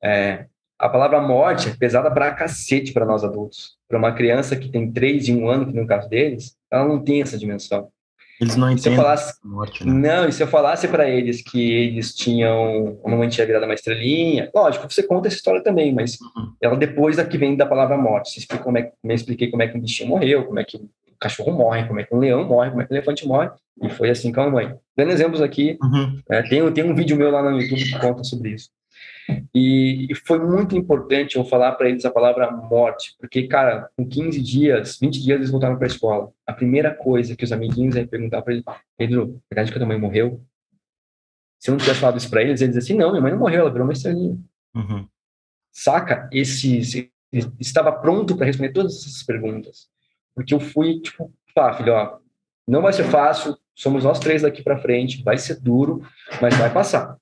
É, 0.00 0.46
a 0.78 0.88
palavra 0.88 1.20
morte 1.20 1.68
é 1.68 1.76
pesada 1.76 2.12
pra 2.12 2.32
cacete 2.32 2.92
para 2.92 3.04
nós 3.04 3.24
adultos. 3.24 3.76
Para 3.88 3.98
uma 3.98 4.14
criança 4.14 4.56
que 4.56 4.70
tem 4.70 4.92
três 4.92 5.26
e 5.26 5.34
um 5.34 5.48
ano, 5.48 5.66
que 5.66 5.72
no 5.72 5.86
caso 5.86 6.08
deles, 6.08 6.56
ela 6.70 6.86
não 6.86 7.02
tem 7.02 7.20
essa 7.20 7.36
dimensão. 7.36 7.92
Eles 8.40 8.56
não 8.56 8.70
entendem. 8.70 8.82
Se 8.82 8.88
eu 8.90 8.94
falasse, 8.94 9.34
morte, 9.44 9.84
né? 9.84 9.92
Não, 9.92 10.28
e 10.28 10.32
se 10.32 10.42
eu 10.42 10.46
falasse 10.46 10.86
para 10.86 11.08
eles 11.08 11.42
que 11.42 11.72
eles 11.72 12.14
tinham. 12.14 13.00
A 13.04 13.10
mamãe 13.10 13.28
tinha 13.28 13.46
virado 13.46 13.64
uma 13.64 13.74
estrelinha, 13.74 14.50
lógico, 14.54 14.90
você 14.90 15.02
conta 15.02 15.28
essa 15.28 15.36
história 15.36 15.62
também, 15.62 15.92
mas 15.92 16.18
uhum. 16.20 16.52
ela 16.60 16.76
depois 16.76 17.16
da 17.16 17.24
que 17.24 17.36
vem 17.36 17.56
da 17.56 17.66
palavra 17.66 17.96
morte. 17.96 18.30
Você 18.30 18.40
explica 18.40 18.62
como 18.62 18.78
é, 18.78 18.92
eu 19.02 19.14
expliquei 19.14 19.50
como 19.50 19.62
é 19.62 19.68
que 19.68 19.76
um 19.76 19.80
bichinho 19.80 20.08
morreu, 20.08 20.44
como 20.44 20.60
é 20.60 20.64
que 20.64 20.76
o 20.76 20.88
cachorro 21.20 21.52
morre, 21.52 21.86
como 21.86 21.98
é 21.98 22.04
que 22.04 22.14
um 22.14 22.18
leão 22.18 22.44
morre, 22.44 22.70
como 22.70 22.82
é 22.82 22.86
que 22.86 22.92
um 22.92 22.96
elefante 22.96 23.26
morre, 23.26 23.50
e 23.82 23.88
foi 23.88 24.10
assim 24.10 24.32
com 24.32 24.40
a 24.40 24.44
mamãe. 24.44 24.74
Dando 24.96 25.10
exemplos 25.10 25.40
aqui, 25.40 25.76
uhum. 25.82 26.20
é, 26.30 26.42
tem, 26.42 26.72
tem 26.72 26.84
um 26.84 26.94
vídeo 26.94 27.16
meu 27.16 27.30
lá 27.30 27.42
no 27.42 27.60
YouTube 27.60 27.84
que 27.84 27.98
conta 27.98 28.22
sobre 28.22 28.50
isso. 28.50 28.68
E, 29.54 30.08
foi 30.26 30.38
muito 30.38 30.76
importante 30.76 31.36
eu 31.36 31.44
falar 31.44 31.72
para 31.72 31.88
eles 31.88 32.04
a 32.04 32.10
palavra 32.10 32.50
morte, 32.50 33.14
porque, 33.18 33.46
cara, 33.46 33.90
com 33.96 34.06
15 34.06 34.40
dias, 34.40 34.98
20 34.98 35.22
dias 35.22 35.36
eles 35.36 35.50
voltaram 35.50 35.76
para 35.76 35.86
a 35.86 35.88
escola. 35.88 36.32
A 36.46 36.52
primeira 36.52 36.94
coisa 36.94 37.36
que 37.36 37.44
os 37.44 37.52
amiguinhos 37.52 37.96
iam 37.96 38.06
perguntar 38.06 38.42
para 38.42 38.54
ele, 38.54 38.64
Pedro, 38.96 39.40
é 39.50 39.54
verdade 39.54 39.70
que 39.70 39.78
a 39.78 39.80
tua 39.80 39.88
mãe 39.88 39.98
morreu? 39.98 40.40
Se 41.58 41.70
eu 41.70 41.72
não 41.72 41.78
tivesse 41.78 42.00
falado 42.00 42.18
isso 42.18 42.30
para 42.30 42.42
eles, 42.42 42.60
eles 42.60 42.74
diziam 42.74 42.96
assim: 42.96 43.04
não, 43.04 43.10
minha 43.10 43.22
mãe 43.22 43.32
não 43.32 43.38
morreu, 43.38 43.60
ela 43.60 43.70
virou 43.70 43.86
uma 43.86 43.92
estrelinha. 43.92 44.38
Uhum. 44.74 45.06
Saca? 45.72 46.28
Esse, 46.32 46.78
esse 46.78 47.10
estava 47.60 47.92
pronto 47.92 48.36
para 48.36 48.46
responder 48.46 48.72
todas 48.72 48.94
essas 48.94 49.22
perguntas. 49.22 49.88
Porque 50.34 50.54
eu 50.54 50.60
fui, 50.60 51.00
tipo, 51.00 51.32
pá, 51.54 51.74
filho, 51.74 51.92
ó, 51.92 52.18
não 52.66 52.80
vai 52.80 52.92
ser 52.92 53.04
fácil, 53.04 53.58
somos 53.74 54.04
nós 54.04 54.20
três 54.20 54.42
daqui 54.42 54.62
para 54.62 54.78
frente, 54.78 55.22
vai 55.22 55.36
ser 55.36 55.60
duro, 55.60 56.06
mas 56.40 56.56
vai 56.56 56.72
passar. 56.72 57.16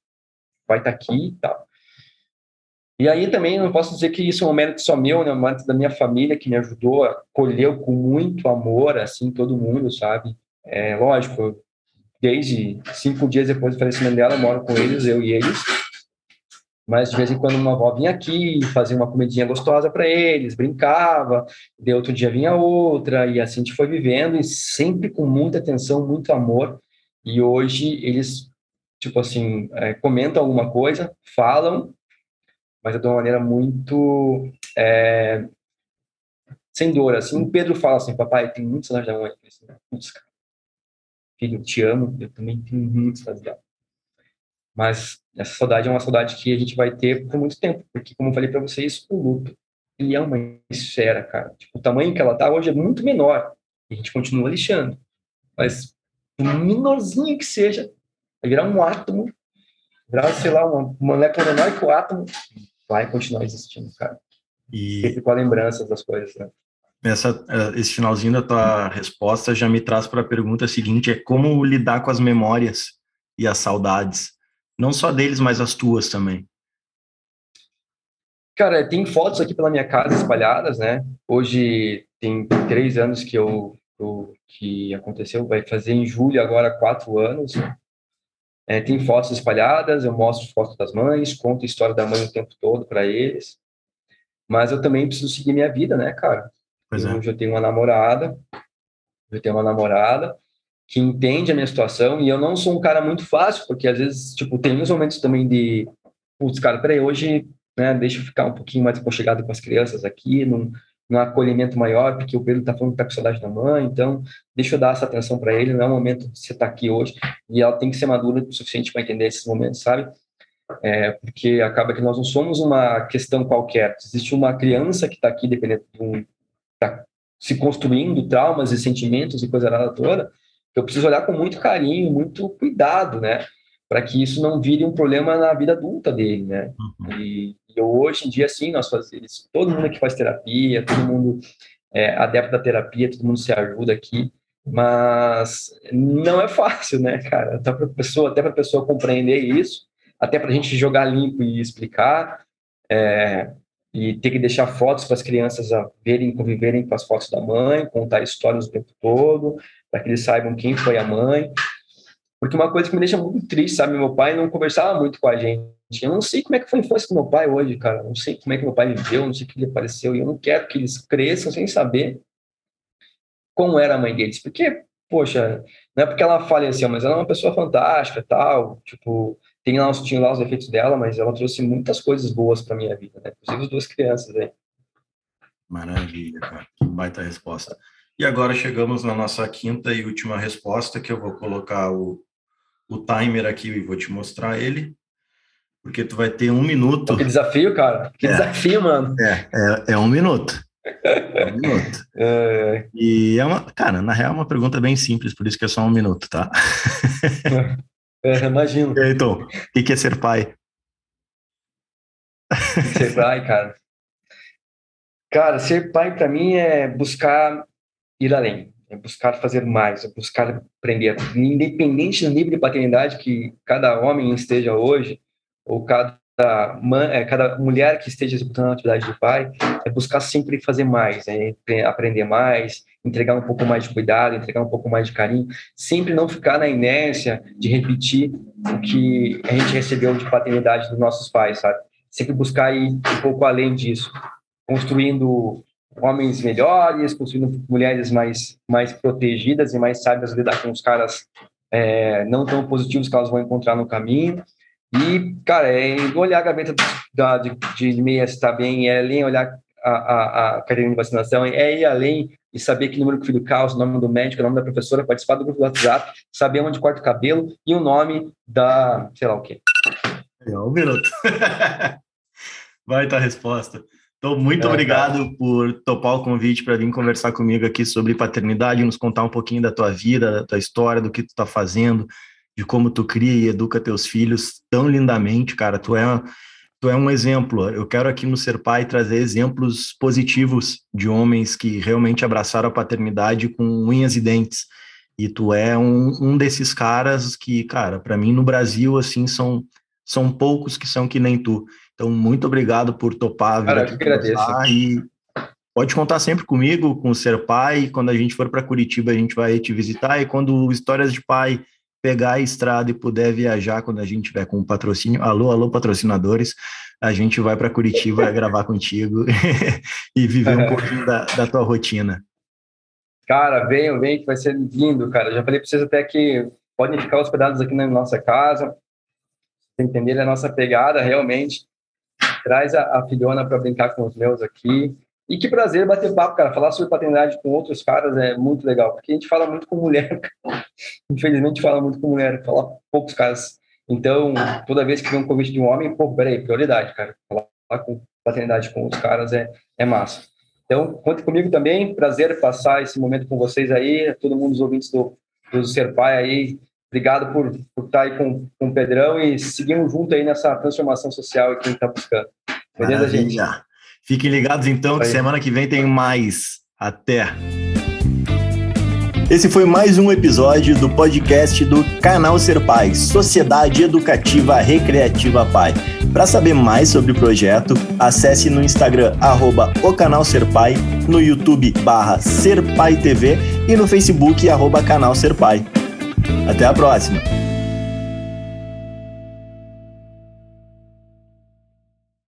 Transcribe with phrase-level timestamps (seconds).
[0.68, 1.65] Vai estar tá aqui e tal.
[2.98, 5.30] E aí também não posso dizer que isso é um mérito só meu, né?
[5.32, 9.92] Um mérito da minha família que me ajudou, acolheu com muito amor, assim, todo mundo,
[9.92, 10.34] sabe?
[10.64, 11.62] É, lógico,
[12.20, 15.62] desde cinco dias depois do falecimento dela, eu moro com eles, eu e eles.
[16.88, 20.54] mas de vez em quando uma avó vinha aqui, fazia uma comidinha gostosa para eles,
[20.54, 21.44] brincava,
[21.78, 25.58] de outro dia vinha outra, e assim a gente foi vivendo, e sempre com muita
[25.58, 26.80] atenção, muito amor,
[27.24, 28.48] e hoje eles,
[29.00, 31.92] tipo assim, é, comentam alguma coisa, falam,
[32.86, 35.44] mas é de uma maneira muito é,
[36.72, 39.32] sem dor, assim, o Pedro fala assim, papai, tem muitos saudade da mãe,
[39.90, 40.24] Putz, cara,
[41.36, 43.58] filho, te amo, eu também tenho muitos saudade dela.
[44.72, 48.14] Mas essa saudade é uma saudade que a gente vai ter por muito tempo, porque,
[48.14, 49.58] como eu falei para vocês, o luto,
[49.98, 50.38] ele é uma
[50.70, 51.52] esfera, cara.
[51.58, 53.52] Tipo, o tamanho que ela tá hoje é muito menor,
[53.90, 54.96] e a gente continua lixando.
[55.58, 55.92] Mas,
[56.38, 57.92] o menorzinho que seja,
[58.40, 59.34] vai virar um átomo,
[60.08, 62.26] virar, sei lá, uma molécula menor que o átomo,
[62.88, 64.18] vai continuar existindo, cara.
[64.72, 65.00] E...
[65.02, 66.48] Sempre com a lembrança das coisas, né?
[67.04, 71.14] Essa, eh, esse finalzinho da tua resposta já me traz para a pergunta seguinte: é
[71.14, 72.94] como lidar com as memórias
[73.38, 74.32] e as saudades?
[74.78, 76.48] Não só deles, mas as tuas também.
[78.56, 81.04] Cara, tem fotos aqui pela minha casa espalhadas, né?
[81.28, 87.18] Hoje tem três anos que eu, eu que aconteceu, vai fazer em julho agora quatro
[87.18, 87.52] anos.
[88.68, 92.32] É, tem fotos espalhadas, eu mostro fotos das mães, conto a história da mãe o
[92.32, 93.58] tempo todo para eles.
[94.48, 96.50] Mas eu também preciso seguir minha vida, né, cara?
[96.90, 97.14] Pois é.
[97.14, 98.36] Hoje eu tenho uma namorada,
[99.30, 100.36] eu tenho uma namorada,
[100.88, 103.98] que entende a minha situação e eu não sou um cara muito fácil, porque às
[103.98, 105.88] vezes, tipo, tem uns momentos também de,
[106.38, 107.46] putz, cara, peraí, hoje,
[107.76, 110.70] né, deixa eu ficar um pouquinho mais aconchegado com as crianças aqui, num,
[111.08, 114.22] num acolhimento maior, porque o Pedro tá falando que tá com saudade da mãe, então
[114.54, 116.72] deixa eu dar essa atenção para ele, não é o momento de você estar tá
[116.72, 117.14] aqui hoje,
[117.48, 120.10] e ela tem que ser madura o suficiente para entender esses momentos, sabe?
[120.82, 125.28] É, porque acaba que nós não somos uma questão qualquer, existe uma criança que está
[125.28, 126.24] aqui dependendo de um,
[126.78, 127.04] tá
[127.38, 130.30] se construindo traumas e sentimentos e coisa nada toda,
[130.74, 133.46] eu preciso olhar com muito carinho, muito cuidado, né?
[133.88, 136.72] Para que isso não vire um problema na vida adulta dele, né?
[137.00, 137.20] Uhum.
[137.20, 141.40] E, hoje em dia, sim, nós fazemos, todo mundo que faz terapia, todo mundo
[141.92, 144.32] é adepto da terapia, todo mundo se ajuda aqui,
[144.66, 147.56] mas não é fácil, né, cara?
[147.56, 149.86] Até para pessoa, até para pessoa compreender isso,
[150.18, 152.44] até para a gente jogar limpo e explicar,
[152.90, 153.50] é,
[153.94, 155.68] e ter que deixar fotos para as crianças
[156.04, 159.56] verem, conviverem com as fotos da mãe, contar histórias o tempo todo,
[159.90, 161.50] para que eles saibam quem foi a mãe.
[162.38, 163.96] Porque uma coisa que me deixa muito triste, sabe?
[163.96, 165.75] Meu pai não conversava muito com a gente.
[166.02, 168.02] Eu não sei como é que foi a infância do meu pai hoje, cara.
[168.02, 170.16] não sei como é que meu pai viveu, não sei o que ele apareceu.
[170.16, 172.20] E eu não quero que eles cresçam sem saber
[173.54, 174.42] como era a mãe deles.
[174.42, 175.64] Porque, poxa,
[175.94, 178.80] não é porque ela faleceu, mas ela é uma pessoa fantástica tal.
[178.84, 182.76] Tipo, tem lá, tinha lá os defeitos dela, mas ela trouxe muitas coisas boas para
[182.76, 183.32] minha vida, né?
[183.42, 184.50] Inclusive as duas crianças aí.
[185.68, 186.66] Maravilha, cara.
[186.76, 187.76] Que baita resposta.
[188.18, 192.22] E agora chegamos na nossa quinta e última resposta, que eu vou colocar o,
[192.88, 194.96] o timer aqui e vou te mostrar ele,
[195.86, 197.16] porque tu vai ter um minuto.
[197.16, 198.12] Que desafio, cara.
[198.18, 199.14] Que é, desafio, mano.
[199.20, 200.60] É, é, é um minuto.
[200.84, 202.06] É um minuto.
[202.18, 202.88] É.
[202.94, 205.68] E é uma, cara, na real é uma pergunta bem simples, por isso que é
[205.68, 206.50] só um minuto, tá?
[208.24, 208.92] É, imagino.
[208.98, 210.52] Então, o que é ser pai?
[212.96, 213.76] Ser pai, cara.
[215.30, 217.64] Cara, ser pai para mim é buscar
[218.20, 221.16] ir além, é buscar fazer mais, é buscar aprender.
[221.36, 225.20] Independente do nível de paternidade que cada homem esteja hoje,
[225.66, 226.18] ou cada,
[227.10, 229.50] é, cada mulher que esteja executando a atividade de pai,
[229.84, 231.54] é buscar sempre fazer mais, é
[231.84, 236.14] aprender mais, entregar um pouco mais de cuidado, entregar um pouco mais de carinho, sempre
[236.14, 238.32] não ficar na inércia de repetir
[238.72, 241.78] o que a gente recebeu de paternidade dos nossos pais, sabe?
[242.10, 244.12] Sempre buscar ir um pouco além disso,
[244.66, 245.64] construindo
[246.00, 251.26] homens melhores, construindo mulheres mais, mais protegidas e mais sábias lidar com os caras
[251.70, 254.42] é, não tão positivos que elas vão encontrar no caminho.
[254.94, 256.74] E, cara, é olhar a gaveta
[257.14, 261.44] da, de, de meia está bem, é além olhar a, a, a cadeira de vacinação,
[261.44, 264.40] é ir além e saber que número que o filho causa, o nome do médico,
[264.40, 267.74] o nome da professora, participar do grupo do WhatsApp, saber onde corta o cabelo e
[267.74, 269.60] o nome da, sei lá o quê.
[270.46, 271.08] É, um minuto.
[272.86, 273.82] Vai estar a resposta.
[274.18, 275.36] Então, muito é, obrigado cara.
[275.36, 279.62] por topar o convite para vir conversar comigo aqui sobre paternidade, nos contar um pouquinho
[279.62, 282.06] da tua vida, da tua história, do que tu está fazendo,
[282.56, 285.78] de como tu cria e educa teus filhos tão lindamente, cara.
[285.78, 286.22] Tu é,
[286.80, 287.68] tu é um exemplo.
[287.68, 292.72] Eu quero aqui no Ser Pai trazer exemplos positivos de homens que realmente abraçaram a
[292.72, 294.66] paternidade com unhas e dentes.
[295.18, 299.64] E tu é um, um desses caras que, cara, para mim no Brasil, assim, são,
[300.04, 301.66] são poucos que são que nem tu.
[301.94, 304.42] Então, muito obrigado por topar Cara, aqui agradeço.
[304.68, 305.02] E
[305.74, 307.88] pode contar sempre comigo, com o Ser Pai.
[307.88, 310.20] Quando a gente for para Curitiba, a gente vai te visitar.
[310.20, 311.64] E quando Histórias de Pai
[312.06, 316.54] pegar a estrada e puder viajar quando a gente tiver com patrocínio, alô, alô, patrocinadores,
[317.00, 319.24] a gente vai para Curitiba gravar contigo
[320.14, 322.24] e viver um pouquinho da, da tua rotina.
[323.26, 325.32] Cara, venham, venham, que vai ser lindo, cara.
[325.32, 328.76] Já falei para vocês até que podem ficar hospedados aqui na nossa casa,
[329.76, 331.66] entender a nossa pegada realmente.
[332.44, 334.96] Traz a, a filhona para brincar com os meus aqui.
[335.28, 336.54] E que prazer bater papo, cara.
[336.54, 339.76] Falar sobre paternidade com outros caras é muito legal, porque a gente fala muito com
[339.76, 340.20] mulher.
[341.10, 343.58] Infelizmente, fala muito com mulher, fala poucos caras.
[343.88, 344.34] Então,
[344.66, 347.14] toda vez que vem um convite de um homem, pô, peraí, prioridade, cara.
[347.28, 350.22] Falar com paternidade com outros caras é, é massa.
[350.64, 351.94] Então, conte comigo também.
[351.94, 355.16] Prazer passar esse momento com vocês aí, todo mundo, os ouvintes do,
[355.52, 356.58] do Ser Pai aí.
[356.88, 361.10] Obrigado por, por estar aí com, com o Pedrão e seguimos junto aí nessa transformação
[361.10, 362.28] social que a gente está buscando.
[362.78, 363.44] Beleza, Maravilha.
[363.44, 363.65] gente?
[364.06, 366.60] Fiquem ligados então, que semana que vem tem mais.
[366.78, 367.26] Até!
[369.28, 375.74] Esse foi mais um episódio do podcast do Canal Ser Pai, Sociedade Educativa Recreativa Pai.
[376.12, 380.76] Para saber mais sobre o projeto, acesse no Instagram, arroba o Canal Ser Pai,
[381.08, 383.36] no YouTube, barra Ser Pai TV
[383.66, 385.66] e no Facebook, arroba Canal Ser Pai.
[386.48, 387.20] Até a próxima!